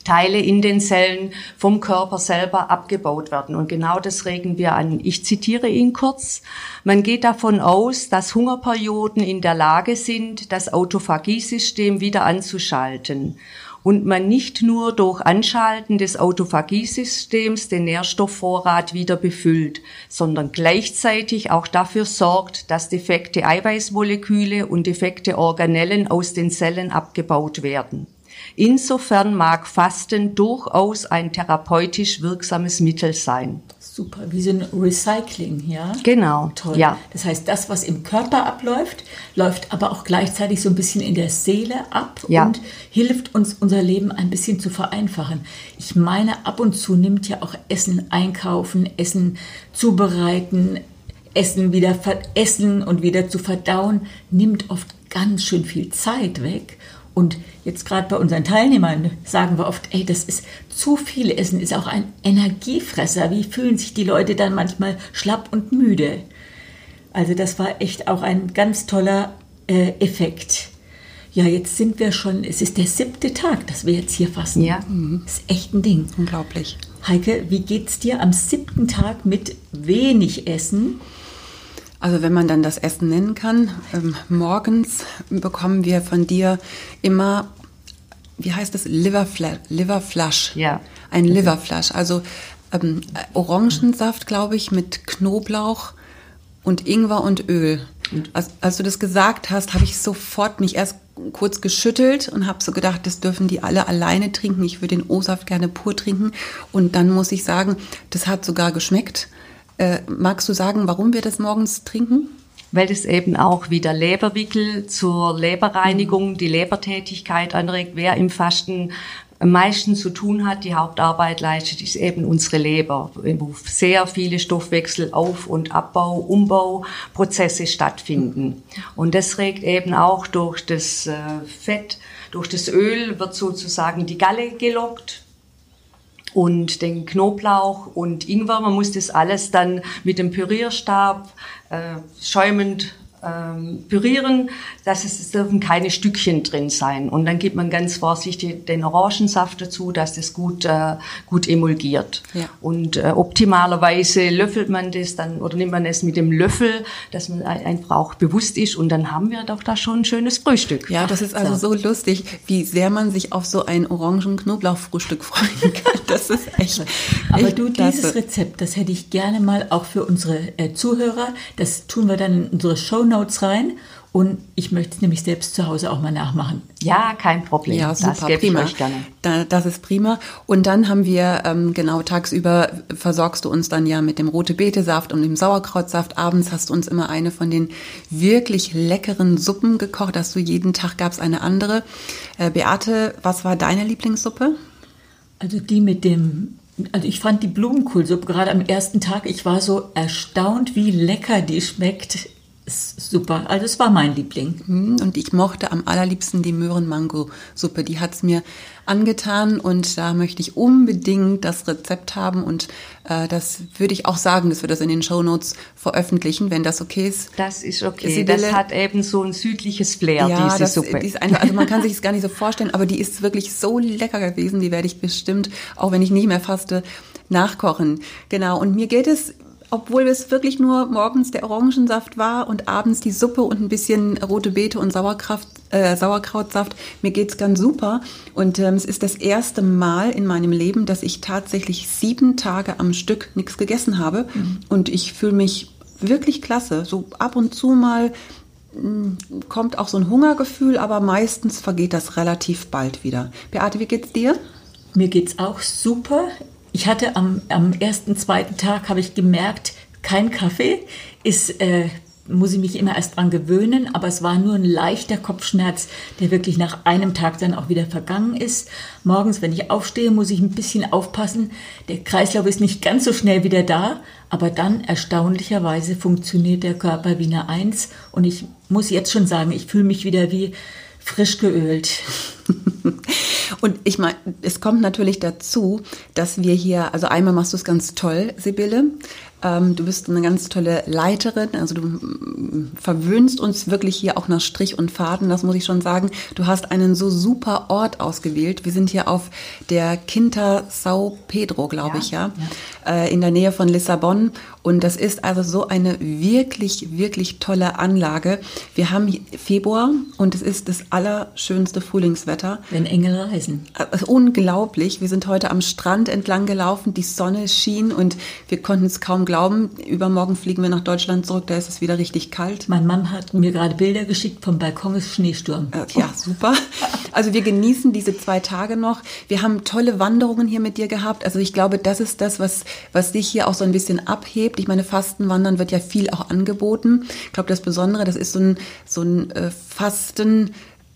Teile 0.03 0.39
in 0.39 0.61
den 0.61 0.79
Zellen 0.79 1.33
vom 1.57 1.79
Körper 1.79 2.17
selber 2.17 2.69
abgebaut 2.69 3.31
werden. 3.31 3.55
Und 3.55 3.69
genau 3.69 3.99
das 3.99 4.25
regen 4.25 4.57
wir 4.57 4.73
an. 4.73 4.99
Ich 5.03 5.25
zitiere 5.25 5.67
ihn 5.67 5.93
kurz. 5.93 6.41
Man 6.83 7.03
geht 7.03 7.23
davon 7.23 7.59
aus, 7.59 8.09
dass 8.09 8.35
Hungerperioden 8.35 9.23
in 9.23 9.41
der 9.41 9.53
Lage 9.53 9.95
sind, 9.95 10.51
das 10.51 10.71
Autophagiesystem 10.73 11.99
wieder 11.99 12.25
anzuschalten 12.25 13.37
und 13.83 14.05
man 14.05 14.27
nicht 14.27 14.61
nur 14.61 14.93
durch 14.93 15.21
Anschalten 15.21 15.97
des 15.97 16.17
Autophagiesystems 16.17 17.67
den 17.67 17.85
Nährstoffvorrat 17.85 18.93
wieder 18.93 19.15
befüllt, 19.15 19.81
sondern 20.07 20.51
gleichzeitig 20.51 21.51
auch 21.51 21.67
dafür 21.67 22.05
sorgt, 22.05 22.69
dass 22.69 22.89
defekte 22.89 23.45
Eiweißmoleküle 23.45 24.67
und 24.67 24.85
defekte 24.85 25.37
Organellen 25.37 26.07
aus 26.07 26.33
den 26.33 26.51
Zellen 26.51 26.91
abgebaut 26.91 27.63
werden. 27.63 28.07
Insofern 28.55 29.33
mag 29.35 29.67
Fasten 29.67 30.35
durchaus 30.35 31.05
ein 31.05 31.31
therapeutisch 31.31 32.21
wirksames 32.21 32.79
Mittel 32.79 33.13
sein. 33.13 33.61
Super, 33.79 34.31
wie 34.31 34.41
so 34.41 34.51
ein 34.51 34.65
Recycling, 34.73 35.63
ja? 35.67 35.91
Genau. 36.03 36.51
Toll. 36.55 36.77
Ja. 36.77 36.97
Das 37.13 37.25
heißt, 37.25 37.47
das, 37.47 37.69
was 37.69 37.83
im 37.83 38.03
Körper 38.03 38.45
abläuft, 38.45 39.03
läuft 39.35 39.71
aber 39.73 39.91
auch 39.91 40.03
gleichzeitig 40.03 40.61
so 40.61 40.69
ein 40.69 40.75
bisschen 40.75 41.01
in 41.01 41.15
der 41.15 41.29
Seele 41.29 41.75
ab 41.91 42.21
Ja. 42.27 42.45
und 42.45 42.61
hilft 42.89 43.35
uns, 43.35 43.55
unser 43.59 43.81
Leben 43.81 44.11
ein 44.11 44.29
bisschen 44.29 44.59
zu 44.59 44.69
vereinfachen. 44.69 45.41
Ich 45.77 45.95
meine, 45.95 46.45
ab 46.45 46.59
und 46.59 46.73
zu 46.73 46.95
nimmt 46.95 47.27
ja 47.27 47.41
auch 47.41 47.55
Essen 47.69 48.05
einkaufen, 48.11 48.89
Essen 48.97 49.37
zubereiten, 49.73 50.79
Essen 51.33 51.71
wieder 51.71 51.97
essen 52.35 52.83
und 52.83 53.01
wieder 53.01 53.29
zu 53.29 53.39
verdauen, 53.39 54.01
nimmt 54.29 54.69
oft 54.69 54.87
ganz 55.09 55.43
schön 55.43 55.63
viel 55.65 55.89
Zeit 55.89 56.41
weg. 56.43 56.77
Und 57.13 57.37
jetzt 57.65 57.85
gerade 57.85 58.07
bei 58.07 58.17
unseren 58.17 58.43
Teilnehmern 58.43 59.11
sagen 59.25 59.57
wir 59.57 59.67
oft, 59.67 59.89
ey, 59.91 60.05
das 60.05 60.23
ist 60.23 60.45
zu 60.69 60.95
viel 60.95 61.29
Essen, 61.31 61.59
ist 61.59 61.73
auch 61.73 61.87
ein 61.87 62.13
Energiefresser. 62.23 63.31
Wie 63.31 63.43
fühlen 63.43 63.77
sich 63.77 63.93
die 63.93 64.05
Leute 64.05 64.35
dann 64.35 64.55
manchmal 64.55 64.97
schlapp 65.11 65.49
und 65.51 65.71
müde? 65.71 66.19
Also 67.13 67.33
das 67.33 67.59
war 67.59 67.81
echt 67.81 68.07
auch 68.07 68.21
ein 68.21 68.53
ganz 68.53 68.85
toller 68.85 69.33
äh, 69.67 69.89
Effekt. 69.99 70.69
Ja, 71.33 71.45
jetzt 71.45 71.77
sind 71.77 71.99
wir 71.99 72.11
schon, 72.11 72.43
es 72.43 72.61
ist 72.61 72.77
der 72.77 72.87
siebte 72.87 73.33
Tag, 73.33 73.67
dass 73.67 73.85
wir 73.85 73.93
jetzt 73.93 74.13
hier 74.13 74.27
fassen. 74.27 74.63
Ja. 74.63 74.79
Das 75.23 75.39
ist 75.39 75.43
echt 75.49 75.73
ein 75.73 75.81
Ding. 75.81 76.07
Unglaublich. 76.17 76.77
Heike, 77.07 77.45
wie 77.49 77.61
geht's 77.61 77.99
dir 77.99 78.21
am 78.21 78.33
siebten 78.33 78.87
Tag 78.87 79.25
mit 79.25 79.55
wenig 79.71 80.47
Essen? 80.47 80.99
Also 82.01 82.23
wenn 82.23 82.33
man 82.33 82.47
dann 82.47 82.63
das 82.63 82.79
Essen 82.79 83.09
nennen 83.09 83.35
kann, 83.35 83.69
ähm, 83.93 84.15
morgens 84.27 85.05
bekommen 85.29 85.85
wir 85.85 86.01
von 86.01 86.25
dir 86.25 86.57
immer, 87.03 87.47
wie 88.39 88.53
heißt 88.53 88.73
es, 88.73 88.85
Liverflash. 88.85 89.59
Liverflash. 89.69 90.55
Ja. 90.55 90.81
Ein 91.11 91.25
Liverflash. 91.25 91.91
Also 91.91 92.23
ähm, 92.73 93.01
Orangensaft, 93.33 94.25
glaube 94.25 94.55
ich, 94.55 94.71
mit 94.71 95.05
Knoblauch 95.05 95.93
und 96.63 96.87
Ingwer 96.87 97.21
und 97.21 97.47
Öl. 97.49 97.85
Als, 98.33 98.49
als 98.61 98.77
du 98.77 98.83
das 98.83 98.99
gesagt 98.99 99.51
hast, 99.51 99.75
habe 99.75 99.83
ich 99.83 99.97
sofort 99.97 100.59
mich 100.59 100.75
erst 100.75 100.95
kurz 101.33 101.61
geschüttelt 101.61 102.29
und 102.29 102.47
habe 102.47 102.63
so 102.63 102.71
gedacht, 102.71 103.05
das 103.05 103.19
dürfen 103.19 103.47
die 103.47 103.61
alle 103.61 103.87
alleine 103.87 104.31
trinken. 104.31 104.63
Ich 104.63 104.81
würde 104.81 104.95
den 104.95 105.05
O-Saft 105.07 105.45
gerne 105.45 105.67
pur 105.67 105.95
trinken. 105.95 106.31
Und 106.71 106.95
dann 106.95 107.11
muss 107.11 107.31
ich 107.31 107.43
sagen, 107.43 107.77
das 108.09 108.25
hat 108.25 108.43
sogar 108.43 108.71
geschmeckt. 108.71 109.27
Äh, 109.81 110.03
magst 110.07 110.47
du 110.47 110.53
sagen, 110.53 110.87
warum 110.87 111.11
wir 111.11 111.21
das 111.21 111.39
morgens 111.39 111.83
trinken? 111.83 112.29
weil 112.73 112.89
es 112.89 113.03
eben 113.03 113.35
auch 113.35 113.69
wieder 113.69 113.91
Leberwickel 113.91 114.87
zur 114.87 115.37
Leberreinigung, 115.37 116.37
die 116.37 116.47
Lebertätigkeit 116.47 117.53
anregt. 117.53 117.95
Wer 117.95 118.15
im 118.15 118.29
Fasten 118.29 118.93
am 119.39 119.51
meisten 119.51 119.97
zu 119.97 120.09
tun 120.09 120.47
hat, 120.47 120.63
die 120.63 120.73
Hauptarbeit 120.73 121.41
leistet, 121.41 121.81
ist 121.81 121.97
eben 121.97 122.23
unsere 122.23 122.57
Leber, 122.57 123.11
wo 123.13 123.53
sehr 123.65 124.07
viele 124.07 124.39
Stoffwechselauf- 124.39 125.47
und 125.47 125.73
Abbau, 125.75 126.15
Umbauprozesse 126.15 127.67
stattfinden. 127.67 128.63
Und 128.95 129.15
das 129.15 129.37
regt 129.37 129.63
eben 129.63 129.93
auch 129.93 130.27
durch 130.27 130.65
das 130.65 131.07
äh, 131.07 131.17
Fett, 131.45 131.97
durch 132.31 132.47
das 132.47 132.69
Öl 132.69 133.19
wird 133.19 133.35
sozusagen 133.35 134.05
die 134.05 134.17
Galle 134.17 134.51
gelockt 134.51 135.23
und 136.33 136.81
den 136.81 137.05
Knoblauch 137.05 137.87
und 137.95 138.27
Ingwer. 138.27 138.61
Man 138.61 138.73
muss 138.73 138.91
das 138.91 139.09
alles 139.09 139.51
dann 139.51 139.81
mit 140.03 140.17
dem 140.17 140.31
Pürierstab 140.31 141.29
äh, 141.69 141.95
schäumend 142.21 142.95
ähm, 143.23 143.83
pürieren, 143.87 144.49
dass 144.85 145.05
es, 145.05 145.19
es 145.19 145.31
dürfen 145.31 145.59
keine 145.59 145.91
Stückchen 145.91 146.43
drin 146.43 146.69
sein. 146.69 147.09
Und 147.09 147.25
dann 147.25 147.39
gibt 147.39 147.55
man 147.55 147.69
ganz 147.69 147.97
vorsichtig 147.97 148.65
den 148.65 148.83
Orangensaft 148.83 149.61
dazu, 149.61 149.91
dass 149.91 150.13
das 150.13 150.33
gut, 150.33 150.65
äh, 150.65 150.95
gut 151.27 151.47
emulgiert. 151.47 152.23
Ja. 152.33 152.45
Und 152.61 152.97
äh, 152.97 153.13
optimalerweise 153.15 154.29
löffelt 154.29 154.69
man 154.69 154.91
das 154.91 155.15
dann 155.15 155.39
oder 155.39 155.55
nimmt 155.57 155.71
man 155.71 155.85
es 155.85 156.03
mit 156.03 156.15
dem 156.17 156.31
Löffel, 156.31 156.83
dass 157.11 157.29
man 157.29 157.41
ein- 157.43 157.65
einfach 157.65 157.95
auch 157.95 158.15
bewusst 158.15 158.57
ist 158.57 158.75
und 158.75 158.89
dann 158.89 159.11
haben 159.11 159.29
wir 159.31 159.43
doch 159.43 159.61
da 159.63 159.75
schon 159.77 159.99
ein 159.99 160.05
schönes 160.05 160.39
Frühstück. 160.39 160.89
Ja, 160.89 161.05
das 161.07 161.21
ist 161.21 161.35
also 161.35 161.55
so 161.55 161.73
lustig, 161.73 162.23
wie 162.47 162.63
sehr 162.63 162.89
man 162.89 163.11
sich 163.11 163.33
auf 163.33 163.45
so 163.45 163.65
ein 163.65 163.85
Orangen-Knoblauch-Frühstück 163.89 165.23
freuen 165.23 165.73
kann. 165.73 165.99
Das 166.07 166.29
ist 166.29 166.47
echt. 166.59 166.83
Aber 167.31 167.43
echt 167.47 167.59
du, 167.59 167.71
klasse. 167.71 167.97
dieses 167.97 168.15
Rezept, 168.15 168.61
das 168.61 168.75
hätte 168.75 168.91
ich 168.91 169.09
gerne 169.09 169.39
mal 169.39 169.67
auch 169.69 169.85
für 169.85 170.05
unsere 170.05 170.39
äh, 170.57 170.73
Zuhörer. 170.73 171.29
Das 171.57 171.87
tun 171.87 172.07
wir 172.07 172.17
dann 172.17 172.33
in 172.45 172.49
unsere 172.49 172.77
Shownotes 173.11 173.41
rein. 173.41 173.73
Und 174.13 174.39
ich 174.55 174.73
möchte 174.73 174.95
es 174.95 175.01
nämlich 175.01 175.23
selbst 175.23 175.55
zu 175.55 175.67
Hause 175.67 175.89
auch 175.89 176.01
mal 176.01 176.11
nachmachen. 176.11 176.63
Ja, 176.81 177.13
kein 177.17 177.45
Problem. 177.45 177.77
Ja, 177.77 177.89
das 177.89 177.99
super, 177.99 178.29
ich 178.29 178.39
prima. 178.39 178.65
Da, 179.21 179.45
das 179.45 179.65
ist 179.65 179.81
prima. 179.81 180.19
Und 180.45 180.65
dann 180.65 180.89
haben 180.89 181.05
wir, 181.05 181.43
ähm, 181.45 181.73
genau, 181.73 182.01
tagsüber 182.01 182.71
versorgst 182.93 183.45
du 183.45 183.49
uns 183.49 183.69
dann 183.69 183.87
ja 183.87 184.01
mit 184.01 184.19
dem 184.19 184.27
rote 184.27 184.53
Betesaft 184.53 185.13
und 185.13 185.21
dem 185.21 185.37
Sauerkrautsaft. 185.37 186.17
Abends 186.17 186.51
hast 186.51 186.69
du 186.69 186.73
uns 186.73 186.89
immer 186.89 187.09
eine 187.09 187.31
von 187.31 187.49
den 187.49 187.69
wirklich 188.09 188.73
leckeren 188.73 189.37
Suppen 189.37 189.77
gekocht. 189.77 190.17
Hast 190.17 190.35
du 190.35 190.39
jeden 190.39 190.73
Tag 190.73 190.97
gab 190.97 191.13
es 191.13 191.19
eine 191.19 191.39
andere. 191.39 191.81
Äh, 192.37 192.49
Beate, 192.49 193.15
was 193.21 193.45
war 193.45 193.55
deine 193.55 193.85
Lieblingssuppe? 193.85 194.55
Also 195.39 195.61
die 195.61 195.79
mit 195.79 196.03
dem, 196.03 196.59
also 196.91 197.07
ich 197.07 197.21
fand 197.21 197.43
die 197.43 197.47
Blumenkohlsuppe 197.47 198.25
gerade 198.25 198.51
am 198.51 198.59
ersten 198.59 198.99
Tag, 198.99 199.25
ich 199.25 199.45
war 199.45 199.61
so 199.61 199.89
erstaunt, 199.95 200.75
wie 200.75 200.91
lecker 200.91 201.41
die 201.41 201.61
schmeckt. 201.61 202.27
Super. 202.67 203.49
Also 203.49 203.65
es 203.65 203.79
war 203.79 203.89
mein 203.89 204.15
Liebling. 204.15 204.61
Hm, 204.65 204.97
Und 205.01 205.17
ich 205.17 205.33
mochte 205.33 205.71
am 205.71 205.83
allerliebsten 205.85 206.41
die 206.43 206.53
Möhren-Mango-Suppe. 206.53 207.83
Die 207.83 207.99
hat's 207.99 208.23
mir 208.23 208.43
angetan 208.85 209.59
und 209.59 209.97
da 209.97 210.13
möchte 210.13 210.41
ich 210.41 210.55
unbedingt 210.57 211.43
das 211.43 211.67
Rezept 211.67 212.15
haben 212.15 212.43
und 212.43 212.67
äh, 213.03 213.27
das 213.27 213.59
würde 213.77 213.93
ich 213.93 214.05
auch 214.05 214.17
sagen, 214.17 214.49
dass 214.49 214.61
wir 214.63 214.67
das 214.67 214.79
in 214.81 214.89
den 214.89 215.01
Shownotes 215.01 215.55
veröffentlichen, 215.75 216.49
wenn 216.51 216.63
das 216.63 216.81
okay 216.81 217.07
ist. 217.07 217.31
Das 217.37 217.63
ist 217.63 217.83
okay. 217.83 218.09
Sibylle- 218.09 218.41
das 218.41 218.53
hat 218.53 218.71
eben 218.71 219.03
so 219.03 219.23
ein 219.23 219.33
südliches 219.33 219.95
Flair, 219.95 220.27
ja, 220.27 220.45
diese 220.45 220.59
das, 220.59 220.73
Suppe. 220.73 220.99
Die 220.99 221.07
ist 221.07 221.21
einfach, 221.21 221.41
also 221.41 221.53
man 221.53 221.67
kann 221.67 221.81
sich 221.81 221.91
es 221.93 222.01
gar 222.01 222.11
nicht 222.11 222.21
so 222.23 222.29
vorstellen, 222.29 222.73
aber 222.73 222.85
die 222.85 222.99
ist 222.99 223.21
wirklich 223.21 223.53
so 223.53 223.79
lecker 223.79 224.19
gewesen, 224.19 224.59
die 224.59 224.71
werde 224.71 224.87
ich 224.87 224.99
bestimmt, 225.01 225.49
auch 225.75 225.91
wenn 225.91 226.01
ich 226.01 226.11
nicht 226.11 226.27
mehr 226.27 226.39
faste, 226.41 226.83
nachkochen. 227.29 228.01
Genau, 228.29 228.59
und 228.59 228.75
mir 228.75 228.87
geht 228.87 229.07
es 229.07 229.33
obwohl 229.71 230.03
es 230.07 230.29
wirklich 230.29 230.59
nur 230.59 230.85
morgens 230.87 231.31
der 231.31 231.43
Orangensaft 231.43 232.17
war 232.17 232.47
und 232.49 232.67
abends 232.67 232.99
die 232.99 233.11
Suppe 233.11 233.41
und 233.41 233.61
ein 233.61 233.69
bisschen 233.69 234.17
rote 234.17 234.51
Beete 234.51 234.77
und 234.79 234.91
Sauerkraft, 234.91 235.47
äh, 235.69 235.95
Sauerkrautsaft. 235.95 236.75
Mir 237.01 237.11
geht's 237.11 237.37
ganz 237.37 237.59
super. 237.59 238.01
Und 238.35 238.59
ähm, 238.59 238.75
es 238.75 238.83
ist 238.83 239.01
das 239.01 239.15
erste 239.15 239.61
Mal 239.61 240.11
in 240.11 240.27
meinem 240.27 240.51
Leben, 240.51 240.85
dass 240.85 241.03
ich 241.03 241.21
tatsächlich 241.21 241.87
sieben 241.87 242.35
Tage 242.35 242.79
am 242.79 242.93
Stück 242.93 243.29
nichts 243.33 243.57
gegessen 243.57 243.97
habe. 243.97 244.27
Mhm. 244.33 244.59
Und 244.67 244.89
ich 244.89 245.13
fühle 245.13 245.31
mich 245.31 245.71
wirklich 246.01 246.41
klasse. 246.41 246.83
So 246.83 247.05
ab 247.17 247.37
und 247.37 247.55
zu 247.55 247.69
mal 247.69 248.11
hm, 248.73 249.17
kommt 249.47 249.77
auch 249.79 249.87
so 249.87 249.97
ein 249.97 250.09
Hungergefühl, 250.09 250.77
aber 250.77 250.99
meistens 250.99 251.61
vergeht 251.61 251.93
das 251.93 252.17
relativ 252.17 252.67
bald 252.67 253.05
wieder. 253.05 253.31
Beate, 253.51 253.79
wie 253.79 253.85
geht's 253.85 254.11
dir? 254.11 254.37
Mir 254.93 255.07
geht's 255.07 255.39
auch 255.39 255.61
super. 255.61 256.25
Ich 256.73 256.87
hatte 256.87 257.15
am, 257.15 257.41
am 257.49 257.73
ersten, 257.73 258.15
zweiten 258.15 258.57
Tag 258.57 258.87
habe 258.89 258.99
ich 258.99 259.13
gemerkt, 259.13 259.73
kein 260.01 260.31
Kaffee 260.31 260.79
ist, 261.23 261.61
äh, 261.61 261.89
muss 262.27 262.53
ich 262.53 262.59
mich 262.59 262.77
immer 262.77 262.95
erst 262.95 263.17
dran 263.17 263.29
gewöhnen, 263.29 263.93
aber 263.93 264.07
es 264.07 264.23
war 264.23 264.37
nur 264.37 264.55
ein 264.55 264.63
leichter 264.63 265.17
Kopfschmerz, 265.17 265.89
der 266.19 266.31
wirklich 266.31 266.57
nach 266.57 266.85
einem 266.85 267.13
Tag 267.13 267.39
dann 267.39 267.53
auch 267.53 267.67
wieder 267.67 267.85
vergangen 267.85 268.35
ist. 268.35 268.69
Morgens, 269.03 269.41
wenn 269.41 269.51
ich 269.51 269.69
aufstehe, 269.69 270.11
muss 270.11 270.29
ich 270.29 270.39
ein 270.39 270.51
bisschen 270.51 270.93
aufpassen. 270.93 271.51
Der 271.89 272.03
Kreislauf 272.03 272.45
ist 272.45 272.61
nicht 272.61 272.81
ganz 272.81 273.03
so 273.03 273.11
schnell 273.11 273.43
wieder 273.43 273.63
da, 273.63 273.99
aber 274.29 274.49
dann 274.49 274.83
erstaunlicherweise 274.83 275.95
funktioniert 275.95 276.63
der 276.63 276.75
Körper 276.75 277.19
wie 277.19 277.25
eine 277.25 277.49
Eins 277.49 277.89
und 278.11 278.23
ich 278.23 278.45
muss 278.69 278.89
jetzt 278.89 279.11
schon 279.11 279.27
sagen, 279.27 279.51
ich 279.51 279.65
fühle 279.65 279.83
mich 279.83 280.05
wieder 280.05 280.31
wie 280.31 280.53
frisch 281.03 281.37
geölt. 281.37 281.89
Und 283.61 283.79
ich 283.83 283.97
meine, 283.97 284.15
es 284.41 284.59
kommt 284.59 284.81
natürlich 284.81 285.19
dazu, 285.19 285.81
dass 286.13 286.41
wir 286.41 286.53
hier, 286.53 286.93
also 286.93 287.07
einmal 287.07 287.33
machst 287.33 287.53
du 287.53 287.57
es 287.57 287.63
ganz 287.63 287.93
toll, 287.95 288.33
Sibylle. 288.37 288.85
Ähm, 289.43 289.75
du 289.75 289.85
bist 289.85 290.09
eine 290.09 290.21
ganz 290.21 290.49
tolle 290.49 290.83
Leiterin, 290.85 291.49
also 291.53 291.75
du 291.75 291.81
mm, 291.81 292.71
verwöhnst 292.79 293.39
uns 293.39 293.69
wirklich 293.69 293.95
hier 293.95 294.17
auch 294.17 294.27
nach 294.27 294.41
Strich 294.41 294.77
und 294.77 294.91
Faden, 294.91 295.29
das 295.29 295.43
muss 295.43 295.55
ich 295.55 295.65
schon 295.65 295.81
sagen. 295.81 296.11
Du 296.35 296.45
hast 296.45 296.71
einen 296.71 296.95
so 296.95 297.09
super 297.09 297.65
Ort 297.69 297.99
ausgewählt. 297.99 298.65
Wir 298.65 298.71
sind 298.71 298.89
hier 298.89 299.07
auf 299.07 299.29
der 299.69 299.97
Quinta 299.97 300.63
Sao 300.69 301.17
Pedro, 301.27 301.67
glaube 301.67 301.97
ja, 301.97 302.01
ich, 302.01 302.11
ja, 302.11 302.31
ja. 302.85 303.03
Äh, 303.03 303.13
in 303.13 303.21
der 303.21 303.31
Nähe 303.31 303.51
von 303.51 303.67
Lissabon. 303.67 304.31
Und 304.63 304.83
das 304.83 304.95
ist 304.95 305.23
also 305.23 305.41
so 305.41 305.67
eine 305.67 305.99
wirklich, 305.99 306.97
wirklich 306.97 307.39
tolle 307.39 307.79
Anlage. 307.79 308.39
Wir 308.75 308.91
haben 308.91 309.25
Februar 309.35 309.89
und 310.17 310.35
es 310.35 310.43
ist 310.43 310.69
das 310.69 310.83
allerschönste 310.91 311.81
Frühlingswetter. 311.81 312.59
Wenn 312.69 312.85
Engel 312.85 313.15
reisen. 313.15 313.65
Äh, 313.77 314.03
unglaublich. 314.05 315.01
Wir 315.01 315.07
sind 315.07 315.25
heute 315.25 315.49
am 315.49 315.61
Strand 315.61 316.09
entlang 316.09 316.45
gelaufen, 316.45 316.93
die 316.93 317.03
Sonne 317.03 317.47
schien 317.47 317.91
und 317.91 318.17
wir 318.49 318.61
konnten 318.61 318.85
es 318.85 319.01
kaum 319.01 319.25
glauben, 319.31 319.69
übermorgen 319.87 320.35
fliegen 320.35 320.61
wir 320.61 320.67
nach 320.67 320.81
Deutschland 320.81 321.25
zurück, 321.25 321.47
da 321.47 321.55
ist 321.55 321.69
es 321.69 321.79
wieder 321.79 321.97
richtig 321.97 322.31
kalt. 322.31 322.67
Mein 322.67 322.85
Mann 322.85 323.11
hat 323.11 323.33
mir 323.33 323.53
gerade 323.53 323.75
Bilder 323.75 324.03
geschickt 324.03 324.43
vom 324.43 324.59
Balkon 324.59 324.93
ist 324.95 325.15
Schneesturm. 325.15 325.69
Äh, 325.71 325.85
ja, 325.97 326.09
super. 326.13 326.53
Also 327.13 327.33
wir 327.33 327.41
genießen 327.41 327.93
diese 327.93 328.17
zwei 328.17 328.41
Tage 328.41 328.75
noch. 328.75 329.01
Wir 329.29 329.41
haben 329.41 329.63
tolle 329.63 329.99
Wanderungen 329.99 330.47
hier 330.47 330.59
mit 330.59 330.77
dir 330.77 330.89
gehabt. 330.89 331.23
Also 331.25 331.39
ich 331.39 331.53
glaube, 331.53 331.77
das 331.77 332.01
ist 332.01 332.19
das, 332.19 332.39
was, 332.39 332.65
was 332.91 333.13
dich 333.13 333.27
hier 333.27 333.47
auch 333.47 333.53
so 333.53 333.63
ein 333.63 333.71
bisschen 333.71 334.05
abhebt. 334.05 334.59
Ich 334.59 334.67
meine, 334.67 334.83
Fastenwandern 334.83 335.59
wird 335.59 335.71
ja 335.71 335.79
viel 335.79 336.09
auch 336.09 336.29
angeboten. 336.29 337.05
Ich 337.25 337.31
glaube, 337.31 337.47
das 337.47 337.61
Besondere, 337.61 338.03
das 338.03 338.17
ist 338.17 338.33
so 338.33 338.39
ein, 338.39 338.57
so 338.85 339.01
ein 339.01 339.31
äh, 339.31 339.49
Fasten, 339.49 340.51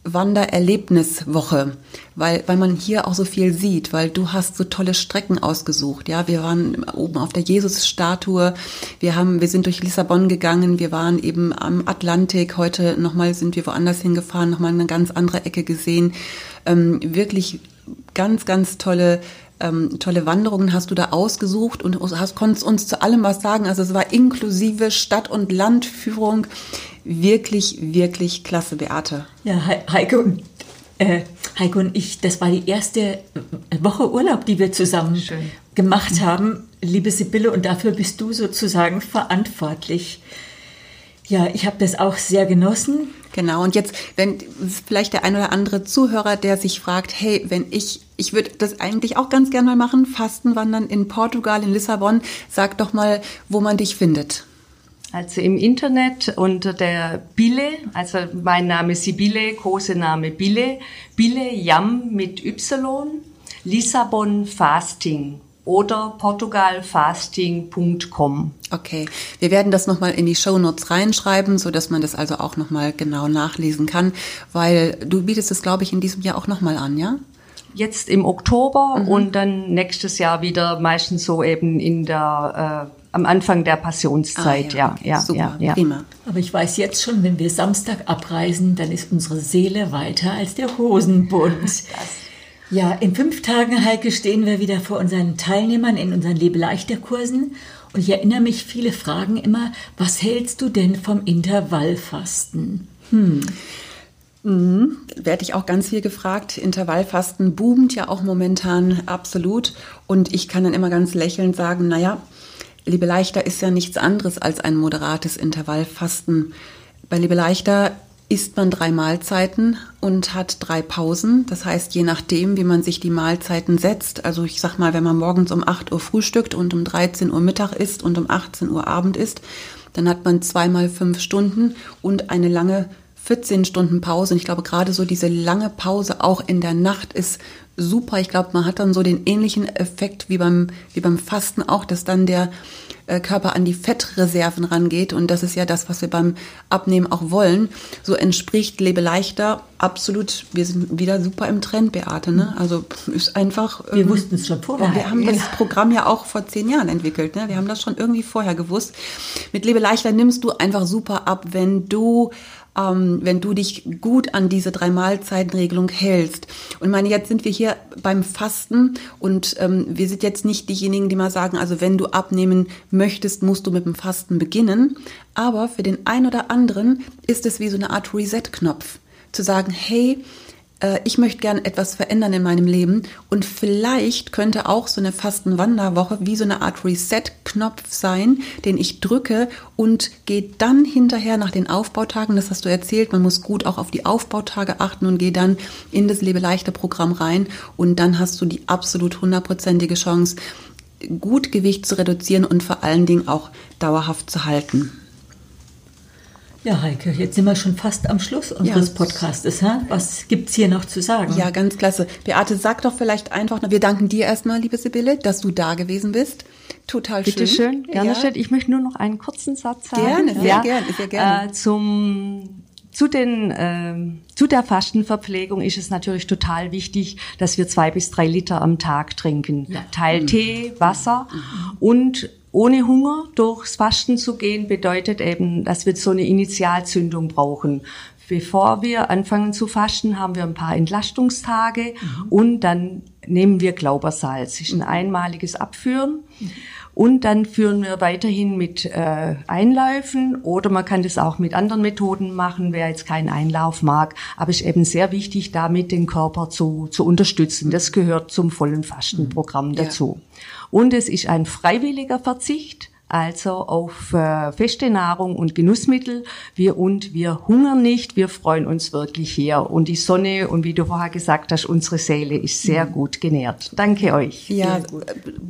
Wandererlebniswoche, 0.06 1.76
weil, 2.16 2.44
weil 2.46 2.58
man 2.58 2.76
hier 2.76 3.08
auch 3.08 3.16
so 3.16 3.26
viel 3.26 3.54
sieht, 3.54 3.92
weil 3.92 4.10
du 4.10 4.32
hast 4.32 4.56
so 4.56 4.64
tolle 4.64 4.94
Strecken 4.94 5.42
ausgesucht. 5.42 6.08
Ja, 6.08 6.28
wir 6.28 6.44
waren 6.44 6.84
oben 6.94 7.18
auf 7.18 7.34
der 7.34 7.44
Jesusstatue, 7.44 8.54
wir 9.00 9.16
haben, 9.16 9.42
wir 9.42 9.48
sind 9.48 9.66
durch 9.66 9.84
Lissabon 9.84 10.30
gegangen, 10.30 10.80
wir 10.80 10.92
waren 10.92 11.20
eben 11.20 11.52
am 11.58 11.88
Atlantik, 11.88 12.56
heute 12.58 13.00
nochmal 13.00 13.34
sind 13.34 13.56
wir 13.56 13.66
woanders 13.66 14.02
hingefahren, 14.02 14.52
nochmal 14.52 14.74
eine 14.74 14.86
ganz 14.86 15.12
andere 15.12 15.46
Ecke 15.46 15.64
gesehen. 15.64 16.14
Ähm, 16.66 17.00
wirklich 17.04 17.60
ganz, 18.14 18.46
ganz 18.46 18.78
tolle 18.78 19.22
ähm, 19.60 20.00
tolle 20.00 20.26
Wanderungen 20.26 20.74
hast 20.74 20.92
du 20.92 20.96
da 20.96 21.10
ausgesucht 21.12 21.82
und 21.82 22.00
hast, 22.02 22.36
konntest 22.36 22.64
uns 22.64 22.88
zu 22.88 23.02
allem 23.02 23.24
was 23.24 23.42
sagen. 23.42 23.68
Also 23.68 23.84
es 23.84 23.94
war 23.94 24.12
inklusive 24.12 24.92
Stadt- 24.92 25.32
und 25.32 25.52
Landführung 25.52 26.46
wirklich, 27.06 27.78
wirklich 27.80 28.44
klasse, 28.44 28.76
Beate. 28.76 29.26
Ja, 29.44 29.62
Heike 29.92 30.20
und, 30.20 30.44
äh, 30.98 31.22
Heike 31.58 31.80
und 31.80 31.96
ich, 31.96 32.20
das 32.20 32.42
war 32.42 32.50
die 32.50 32.68
erste 32.68 33.20
Woche 33.80 34.12
Urlaub, 34.12 34.46
die 34.46 34.60
wir 34.60 34.72
zusammen 34.72 35.16
Schön. 35.16 35.52
gemacht 35.76 36.20
haben, 36.20 36.68
liebe 36.82 37.12
Sibylle, 37.12 37.52
und 37.52 37.66
dafür 37.66 37.92
bist 37.92 38.20
du 38.20 38.34
sozusagen 38.34 39.02
verantwortlich. 39.02 40.22
Ja, 41.28 41.48
ich 41.54 41.66
habe 41.66 41.78
das 41.80 41.98
auch 41.98 42.18
sehr 42.18 42.46
genossen. 42.46 43.08
Genau, 43.34 43.64
und 43.64 43.76
jetzt, 43.76 43.94
wenn 44.16 44.38
vielleicht 44.86 45.14
der 45.14 45.26
ein 45.26 45.36
oder 45.36 45.52
andere 45.52 45.84
Zuhörer, 45.84 46.38
der 46.38 46.58
sich 46.58 46.80
fragt, 46.80 47.20
hey, 47.20 47.46
wenn 47.50 47.66
ich, 47.70 48.02
ich 48.16 48.32
würde 48.32 48.52
das 48.58 48.80
eigentlich 48.80 49.18
auch 49.18 49.30
ganz 49.30 49.50
gerne 49.50 49.68
mal 49.68 49.76
machen, 49.76 50.06
Fastenwandern 50.06 50.88
in 50.88 51.08
Portugal, 51.08 51.62
in 51.62 51.74
Lissabon, 51.74 52.22
sag 52.50 52.78
doch 52.78 52.94
mal, 52.94 53.22
wo 53.50 53.60
man 53.60 53.76
dich 53.76 53.96
findet. 53.96 54.46
Also 55.16 55.40
im 55.40 55.58
Internet 55.58 56.34
unter 56.36 56.74
der 56.74 57.22
Bille, 57.38 57.70
also 57.94 58.18
mein 58.34 58.68
Name 58.68 58.96
Sibylle, 58.96 59.54
Kosename 59.54 60.30
Bille, 60.30 60.80
Bille 61.16 61.54
Yam 61.54 62.10
mit 62.12 62.44
Y, 62.44 63.22
Lissabon 63.64 64.46
Fasting 64.46 65.40
oder 65.64 66.16
portugalfasting.com. 66.18 68.52
Okay, 68.72 69.06
wir 69.40 69.52
werden 69.52 69.72
das 69.72 69.88
nochmal 69.88 70.12
in 70.12 70.26
die 70.26 70.36
Show 70.36 70.58
Notes 70.58 70.92
reinschreiben, 70.92 71.60
so 71.60 71.72
dass 71.72 71.90
man 71.90 72.02
das 72.02 72.14
also 72.14 72.40
auch 72.40 72.58
nochmal 72.58 72.92
genau 72.92 73.30
nachlesen 73.30 73.86
kann, 73.86 74.12
weil 74.52 74.98
du 75.00 75.24
bietest 75.24 75.50
es, 75.50 75.62
glaube 75.62 75.84
ich, 75.84 75.94
in 75.94 76.02
diesem 76.02 76.24
Jahr 76.24 76.38
auch 76.38 76.48
nochmal 76.48 76.76
an, 76.76 76.98
ja? 76.98 77.20
Jetzt 77.74 78.10
im 78.10 78.26
Oktober 78.26 78.98
mhm. 79.00 79.08
und 79.08 79.34
dann 79.34 79.74
nächstes 79.74 80.18
Jahr 80.18 80.42
wieder 80.42 80.82
meistens 80.82 81.24
so 81.24 81.42
eben 81.42 81.80
in 81.80 82.06
der 82.06 82.90
äh, 82.92 82.96
am 83.16 83.26
Anfang 83.26 83.64
der 83.64 83.78
Passionszeit, 83.78 84.76
ah, 84.76 84.78
ja, 84.78 84.88
ja, 84.88 84.92
okay. 84.92 85.08
ja, 85.08 85.22
Super, 85.22 85.40
ja, 85.40 85.68
ja. 85.68 85.74
Prima. 85.74 86.04
Aber 86.26 86.38
ich 86.38 86.54
weiß 86.54 86.76
jetzt 86.76 87.02
schon, 87.02 87.24
wenn 87.24 87.40
wir 87.40 87.50
Samstag 87.50 88.00
abreisen, 88.08 88.76
dann 88.76 88.92
ist 88.92 89.14
unsere 89.14 89.40
Seele 89.40 89.94
weiter 89.94 90.34
als 90.34 90.56
der 90.56 90.78
Hosenbund. 90.78 91.84
ja, 92.70 92.92
in 92.92 93.16
fünf 93.16 93.42
Tagen, 93.42 93.86
Heike, 93.86 94.12
stehen 94.12 94.46
wir 94.46 94.60
wieder 94.60 94.82
vor 94.82 95.00
unseren 95.00 95.38
Teilnehmern 95.38 95.96
in 95.96 96.12
unseren 96.12 96.36
Lebeleichter-Kursen. 96.36 97.56
Und 97.94 98.00
ich 98.02 98.10
erinnere 98.10 98.42
mich, 98.42 98.66
viele 98.66 98.92
fragen 98.92 99.38
immer, 99.38 99.72
was 99.98 100.22
hältst 100.22 100.62
du 100.62 100.68
denn 100.68 100.98
vom 100.98 101.24
Intervallfasten? 101.24 102.90
Hm. 103.12 103.42
Mhm. 104.44 104.98
Werde 105.16 105.44
ich 105.44 105.54
auch 105.54 105.66
ganz 105.66 105.88
viel 105.88 106.02
gefragt. 106.02 106.58
Intervallfasten 106.58 107.56
boomt 107.56 107.96
ja 107.96 108.10
auch 108.10 108.24
momentan 108.24 109.04
absolut. 109.06 109.74
Und 110.06 110.34
ich 110.34 110.50
kann 110.50 110.66
dann 110.66 110.74
immer 110.74 110.90
ganz 110.90 111.14
lächelnd 111.14 111.56
sagen, 111.56 111.88
naja, 111.88 112.22
Liebe 112.86 113.08
Leichter 113.08 113.46
ist 113.46 113.62
ja 113.62 113.72
nichts 113.72 113.98
anderes 113.98 114.38
als 114.38 114.60
ein 114.60 114.76
moderates 114.76 115.38
Intervallfasten. 115.38 116.54
Bei 117.10 117.18
Liebe 117.18 117.34
Leichter 117.34 117.94
isst 118.30 118.58
man 118.58 118.70
drei 118.70 118.92
Mahlzeiten 118.92 119.78
und 120.02 120.34
hat 120.34 120.58
drei 120.60 120.82
Pausen. 120.82 121.46
Das 121.48 121.66
heißt, 121.66 121.96
je 121.96 122.04
nachdem, 122.04 122.58
wie 122.58 122.64
man 122.64 122.84
sich 122.84 123.00
die 123.00 123.10
Mahlzeiten 123.10 123.78
setzt, 123.80 124.26
also 124.26 124.44
ich 124.44 124.62
sag 124.62 124.78
mal, 124.78 124.94
wenn 124.94 125.04
man 125.04 125.18
morgens 125.18 125.52
um 125.52 125.68
8 125.68 125.92
Uhr 125.92 126.00
frühstückt 126.00 126.54
und 126.54 126.74
um 126.74 126.84
13 126.84 127.32
Uhr 127.32 127.42
Mittag 127.42 127.74
isst 127.74 128.04
und 128.04 128.18
um 128.18 128.30
18 128.30 128.70
Uhr 128.70 128.88
Abend 128.88 129.18
isst, 129.18 129.42
dann 129.94 130.08
hat 130.08 130.24
man 130.26 130.42
zweimal 130.42 130.90
fünf 130.90 131.20
Stunden 131.20 131.76
und 132.02 132.30
eine 132.30 132.50
lange 132.50 132.90
14 133.24 133.66
Stunden 133.66 134.02
Pause. 134.02 134.34
Und 134.34 134.40
ich 134.40 134.46
glaube, 134.46 134.62
gerade 134.62 134.94
so 134.94 135.06
diese 135.06 135.28
lange 135.28 135.70
Pause 135.70 136.22
auch 136.22 136.44
in 136.46 136.62
der 136.62 136.76
Nacht 136.76 137.14
ist 137.14 137.40
super. 137.78 138.20
Ich 138.20 138.30
glaube, 138.30 138.50
man 138.54 138.66
hat 138.66 138.80
dann 138.80 138.94
so 138.94 139.04
den 139.04 139.24
ähnlichen 139.26 139.68
Effekt 139.68 140.30
wie 140.30 140.38
beim, 140.38 140.68
wie 140.94 141.02
beim 141.02 141.18
Fasten 141.18 141.64
auch, 141.64 141.86
dass 141.86 142.04
dann 142.04 142.26
der 142.26 142.52
äh, 143.08 143.20
Körper 143.20 143.56
an 143.56 143.66
die 143.66 143.74
Fettreserven 143.74 144.66
rangeht. 144.66 145.14
Und 145.14 145.28
das 145.28 145.44
ist 145.44 145.56
ja 145.56 145.66
das, 145.66 145.90
was 145.90 146.02
wir 146.02 146.10
beim 146.10 146.36
Abnehmen 146.70 147.12
auch 147.12 147.30
wollen. 147.30 147.70
So 148.04 148.16
entspricht 148.16 148.80
Lebe 148.82 149.02
leichter 149.02 149.62
absolut. 149.78 150.46
Wir 150.54 150.66
sind 150.66 151.00
wieder 151.00 151.22
super 151.22 151.48
im 151.48 151.62
Trend, 151.62 151.92
Beate. 151.92 152.32
Ne? 152.32 152.56
Also 152.58 152.86
ist 153.14 153.36
einfach. 153.36 153.84
Wir 153.92 154.04
ähm, 154.04 154.10
wussten 154.10 154.36
es 154.36 154.48
schon 154.48 154.64
vorher. 154.64 154.94
Wir 154.96 155.10
haben 155.10 155.26
das 155.26 155.38
Programm 155.58 155.92
ja 155.92 156.06
auch 156.06 156.26
vor 156.26 156.48
zehn 156.48 156.70
Jahren 156.70 156.90
entwickelt. 156.90 157.36
Ne? 157.36 157.48
Wir 157.48 157.58
haben 157.58 157.68
das 157.68 157.82
schon 157.82 157.98
irgendwie 157.98 158.24
vorher 158.24 158.56
gewusst. 158.56 158.96
Mit 159.52 159.66
Lebe 159.66 159.80
leichter 159.80 160.12
nimmst 160.12 160.44
du 160.44 160.52
einfach 160.52 160.86
super 160.88 161.28
ab, 161.28 161.46
wenn 161.52 161.88
du 161.88 162.32
ähm, 162.78 163.20
wenn 163.22 163.42
du 163.42 163.54
dich 163.54 163.88
gut 164.02 164.34
an 164.34 164.50
diese 164.50 164.72
drei 164.72 164.90
Mahlzeitenregelung 164.90 165.90
hältst. 165.90 166.48
Und 166.80 166.90
meine, 166.90 167.10
jetzt 167.10 167.28
sind 167.28 167.46
wir 167.46 167.52
hier 167.52 167.76
beim 168.02 168.24
Fasten 168.24 168.96
und 169.20 169.56
ähm, 169.60 169.86
wir 169.90 170.08
sind 170.08 170.24
jetzt 170.24 170.46
nicht 170.46 170.70
diejenigen, 170.70 171.10
die 171.10 171.16
mal 171.16 171.32
sagen, 171.32 171.58
also 171.58 171.82
wenn 171.82 171.98
du 171.98 172.08
abnehmen 172.08 172.68
möchtest, 172.92 173.44
musst 173.44 173.66
du 173.68 173.72
mit 173.72 173.86
dem 173.86 173.96
Fasten 173.96 174.40
beginnen. 174.40 174.98
Aber 175.34 175.68
für 175.68 175.84
den 175.84 176.06
einen 176.06 176.28
oder 176.28 176.52
anderen 176.52 177.04
ist 177.28 177.46
es 177.46 177.60
wie 177.60 177.70
so 177.70 177.76
eine 177.76 177.90
Art 177.90 178.14
Reset-Knopf. 178.14 179.00
Zu 179.32 179.44
sagen, 179.44 179.72
hey, 179.72 180.24
äh, 180.86 181.00
ich 181.04 181.18
möchte 181.18 181.40
gern 181.40 181.64
etwas 181.66 181.96
verändern 181.96 182.34
in 182.34 182.44
meinem 182.44 182.68
Leben 182.68 183.04
und 183.30 183.44
vielleicht 183.44 184.32
könnte 184.32 184.70
auch 184.70 184.88
so 184.88 185.02
eine 185.02 185.12
Fastenwanderwoche 185.12 186.20
wie 186.22 186.36
so 186.36 186.44
eine 186.44 186.62
Art 186.62 186.86
Reset-Knopf 186.86 187.84
sein, 187.90 188.40
den 188.64 188.78
ich 188.78 189.00
drücke 189.00 189.50
und 189.76 190.12
gehe 190.26 190.50
dann 190.58 190.86
hinterher 190.86 191.38
nach 191.38 191.52
den 191.52 191.68
Aufbautagen, 191.68 192.36
das 192.36 192.52
hast 192.52 192.66
du 192.66 192.70
erzählt, 192.70 193.12
man 193.12 193.22
muss 193.22 193.42
gut 193.42 193.66
auch 193.66 193.78
auf 193.78 193.92
die 193.92 194.06
Aufbautage 194.06 194.80
achten 194.80 195.08
und 195.08 195.18
gehe 195.18 195.32
dann 195.32 195.58
in 195.92 196.08
das 196.08 196.22
Lebe-Leichter-Programm 196.22 197.14
rein 197.14 197.48
und 197.78 198.00
dann 198.00 198.20
hast 198.20 198.40
du 198.40 198.46
die 198.46 198.62
absolut 198.68 199.22
hundertprozentige 199.22 199.96
Chance, 199.96 200.36
gut 201.20 201.52
Gewicht 201.52 201.86
zu 201.86 201.98
reduzieren 201.98 202.46
und 202.46 202.64
vor 202.64 202.84
allen 202.84 203.06
Dingen 203.06 203.28
auch 203.28 203.50
dauerhaft 203.80 204.30
zu 204.30 204.46
halten. 204.46 204.92
Ja, 206.66 206.82
Heike, 206.82 207.12
jetzt 207.12 207.36
sind 207.36 207.46
wir 207.46 207.56
schon 207.56 207.76
fast 207.76 208.10
am 208.10 208.20
Schluss 208.20 208.52
unseres 208.52 208.88
ja. 208.88 208.96
Podcastes. 208.96 209.62
Ha? 209.62 209.84
Was 209.88 210.28
gibt's 210.28 210.56
hier 210.56 210.68
noch 210.68 210.84
zu 210.84 211.00
sagen? 211.00 211.38
Ja, 211.38 211.52
ganz 211.52 211.78
klasse. 211.78 212.08
Beate, 212.24 212.58
sag 212.58 212.82
doch 212.82 212.94
vielleicht 212.98 213.32
einfach 213.32 213.62
noch, 213.62 213.70
wir 213.70 213.80
danken 213.80 214.10
dir 214.10 214.26
erstmal, 214.26 214.62
liebe 214.62 214.76
Sibylle, 214.80 215.20
dass 215.20 215.42
du 215.42 215.52
da 215.52 215.76
gewesen 215.76 216.12
bist. 216.12 216.44
Total 216.88 217.24
schön. 217.24 217.34
Bitte 217.36 217.46
schön, 217.48 217.84
gerne 217.84 218.10
ja. 218.10 218.16
schön. 218.16 218.32
Ich 218.34 218.50
möchte 218.50 218.72
nur 218.72 218.80
noch 218.80 218.96
einen 218.96 219.20
kurzen 219.20 219.56
Satz 219.56 219.92
sagen. 219.92 220.08
Gerne, 220.08 220.34
sehr 220.34 220.44
ja. 220.44 220.62
gerne, 220.62 220.88
sehr 220.98 221.08
gerne. 221.08 221.50
Äh, 221.50 221.52
zum 221.52 222.64
zu, 222.90 223.08
den, 223.08 223.54
ähm, 223.56 224.22
zu 224.34 224.48
der 224.48 224.64
Fastenverpflegung 224.64 225.62
ist 225.62 225.78
es 225.78 225.92
natürlich 225.92 226.26
total 226.26 226.72
wichtig, 226.72 227.18
dass 227.38 227.60
wir 227.60 227.68
zwei 227.68 227.92
bis 227.92 228.10
drei 228.10 228.26
Liter 228.26 228.64
am 228.64 228.80
Tag 228.80 229.16
trinken. 229.18 229.68
Ja. 229.70 229.86
Teil 229.92 230.22
mhm. 230.22 230.28
Tee, 230.28 230.74
Wasser 230.80 231.28
mhm. 231.32 231.78
und 231.80 232.30
ohne 232.56 232.88
Hunger 232.88 233.26
durchs 233.36 233.76
Fasten 233.76 234.18
zu 234.18 234.38
gehen, 234.38 234.70
bedeutet 234.70 235.20
eben, 235.20 235.66
dass 235.66 235.86
wir 235.86 235.94
so 235.98 236.12
eine 236.12 236.26
Initialzündung 236.26 237.28
brauchen. 237.28 237.82
Bevor 238.30 238.82
wir 238.82 239.10
anfangen 239.10 239.52
zu 239.52 239.68
fasten, 239.68 240.18
haben 240.18 240.36
wir 240.36 240.44
ein 240.44 240.54
paar 240.54 240.74
Entlastungstage 240.74 241.94
mhm. 241.94 242.28
und 242.30 242.60
dann 242.62 243.02
nehmen 243.28 243.60
wir 243.60 243.74
Glaubersalz. 243.74 244.58
Das 244.58 244.70
ist 244.70 244.74
ein 244.74 244.82
einmaliges 244.82 245.56
Abführen. 245.56 246.24
Mhm. 246.40 246.52
Und 246.96 247.26
dann 247.26 247.46
führen 247.46 247.84
wir 247.84 248.00
weiterhin 248.00 248.56
mit 248.56 248.86
äh, 248.86 249.36
Einläufen 249.48 250.38
oder 250.44 250.70
man 250.70 250.86
kann 250.86 251.04
das 251.04 251.18
auch 251.18 251.40
mit 251.40 251.54
anderen 251.54 251.82
Methoden 251.82 252.34
machen, 252.34 252.72
wer 252.72 252.88
jetzt 252.88 253.06
keinen 253.06 253.30
Einlauf 253.30 253.84
mag. 253.84 254.16
Aber 254.38 254.50
es 254.50 254.62
ist 254.62 254.68
eben 254.68 254.86
sehr 254.86 255.12
wichtig, 255.12 255.52
damit 255.52 255.92
den 255.92 256.08
Körper 256.08 256.50
zu, 256.50 256.88
zu 256.88 257.06
unterstützen. 257.06 257.70
Das 257.70 257.92
gehört 257.92 258.32
zum 258.32 258.50
vollen 258.50 258.84
Fastenprogramm 258.84 259.76
dazu. 259.76 260.20
Ja. 260.20 260.40
Und 260.72 260.94
es 260.94 261.10
ist 261.10 261.28
ein 261.28 261.46
freiwilliger 261.46 262.18
Verzicht 262.18 262.90
also 263.08 263.52
auf 263.52 264.14
äh, 264.14 264.52
feste 264.52 264.90
Nahrung 264.90 265.36
und 265.36 265.54
Genussmittel. 265.54 266.24
Wir 266.56 266.78
und 266.78 267.14
wir 267.14 267.48
hungern 267.48 267.82
nicht, 267.84 268.16
wir 268.16 268.28
freuen 268.30 268.66
uns 268.66 268.94
wirklich 268.94 269.32
hier. 269.32 269.70
Und 269.70 269.88
die 269.88 269.96
Sonne 269.96 270.48
und 270.48 270.64
wie 270.64 270.74
du 270.74 270.86
vorher 270.86 271.10
gesagt 271.10 271.52
hast, 271.52 271.66
unsere 271.66 272.00
Seele 272.00 272.36
ist 272.36 272.64
sehr 272.64 272.86
mhm. 272.86 272.92
gut 272.94 273.22
genährt. 273.22 273.72
Danke 273.76 274.14
euch. 274.14 274.50
Ja, 274.50 274.82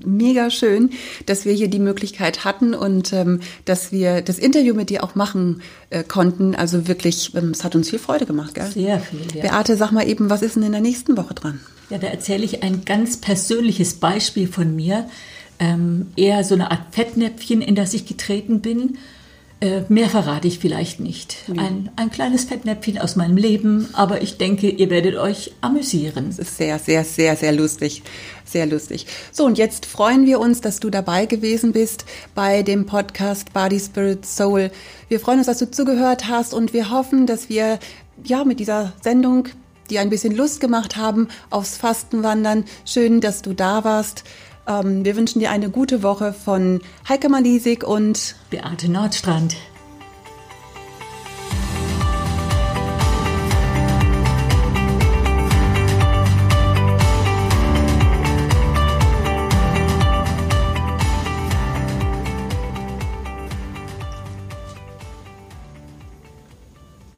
mega 0.06 0.50
schön, 0.50 0.90
dass 1.28 1.46
wir 1.46 1.54
hier 1.54 1.70
die 1.70 1.80
Möglichkeit 1.80 2.44
hatten 2.44 2.74
und 2.74 3.14
ähm, 3.14 3.40
dass 3.64 3.92
wir 3.92 4.22
das 4.22 4.38
Interview 4.38 4.74
mit 4.74 4.90
dir 4.90 5.04
auch 5.04 5.16
machen 5.16 5.62
äh, 5.90 6.04
konnten. 6.04 6.56
Also 6.56 6.90
wirklich, 6.90 7.34
ähm, 7.36 7.52
es 7.52 7.64
hat 7.64 7.76
uns 7.76 7.90
viel 7.90 8.00
Freude 8.00 8.26
gemacht, 8.26 8.56
gell? 8.56 8.70
Sehr 8.70 9.00
viel. 9.00 9.22
Ja. 9.34 9.44
Beate, 9.44 9.78
sag 9.78 9.92
mal 9.92 10.08
eben, 10.08 10.30
was 10.30 10.42
ist 10.42 10.58
denn 10.58 10.64
in 10.64 10.74
der 10.74 10.82
nächsten 10.82 11.16
Woche 11.16 11.34
dran? 11.34 11.62
Ja, 11.90 12.00
da 12.00 12.08
erzähle 12.08 12.44
ich 12.44 12.64
ein 12.64 12.84
ganz 12.84 13.18
persönliches 13.18 13.96
Beispiel 13.96 14.48
von 14.48 14.76
mir 14.76 15.08
ähm, 15.60 16.08
eher 16.16 16.44
so 16.44 16.56
eine 16.56 16.72
Art 16.72 16.82
Fettnäpfchen, 16.92 17.62
in 17.62 17.76
das 17.76 17.94
ich 17.94 18.06
getreten 18.06 18.62
bin. 18.62 18.98
Äh, 19.62 19.84
mehr 19.88 20.10
verrate 20.10 20.50
ich 20.50 20.60
vielleicht 20.60 21.00
nicht. 21.00 21.38
Ein, 21.56 21.90
ein 21.96 22.12
kleines 22.12 22.44
Fettnäpfchen 22.44 22.98
aus 23.00 23.16
meinem 23.16 23.38
Leben, 23.38 23.88
aber 23.94 24.22
ich 24.22 24.38
denke, 24.38 24.70
ihr 24.70 24.90
werdet 24.90 25.16
euch 25.16 25.54
amüsieren. 25.62 26.26
Das 26.28 26.40
ist 26.40 26.58
sehr, 26.58 26.78
sehr, 26.78 27.06
sehr, 27.06 27.38
sehr 27.38 27.54
lustig. 27.54 28.04
Sehr 28.44 28.66
lustig. 28.66 29.08
So, 29.32 29.46
und 29.46 29.58
jetzt 29.58 29.86
freuen 29.86 30.26
wir 30.26 30.42
uns, 30.42 30.60
dass 30.60 30.82
du 30.82 30.90
dabei 30.90 31.26
gewesen 31.26 31.72
bist 31.72 32.06
bei 32.36 32.64
dem 32.64 32.86
Podcast 32.86 33.54
Body, 33.54 33.80
Spirit, 33.80 34.26
Soul. 34.26 34.72
Wir 35.08 35.22
freuen 35.22 35.40
uns, 35.40 35.48
dass 35.48 35.60
du 35.60 35.72
zugehört 35.72 36.28
hast 36.28 36.54
und 36.54 36.74
wir 36.74 36.92
hoffen, 36.92 37.26
dass 37.26 37.48
wir 37.48 37.80
ja 38.24 38.44
mit 38.44 38.60
dieser 38.60 38.92
Sendung 39.02 39.48
die 39.90 40.00
ein 40.00 40.10
bisschen 40.10 40.36
Lust 40.36 40.60
gemacht 40.62 40.98
haben 40.98 41.28
aufs 41.50 41.78
Fastenwandern. 41.78 42.66
Schön, 42.86 43.22
dass 43.22 43.42
du 43.42 43.54
da 43.54 43.84
warst. 43.84 44.24
Ähm, 44.68 45.06
wir 45.06 45.16
wünschen 45.16 45.40
dir 45.40 45.52
eine 45.52 45.70
gute 45.70 46.04
Woche 46.04 46.34
von 46.34 46.82
Heike 47.08 47.30
Malisik 47.30 47.84
und 47.84 48.36
Beate 48.50 48.90
Nordstrand. 48.90 49.56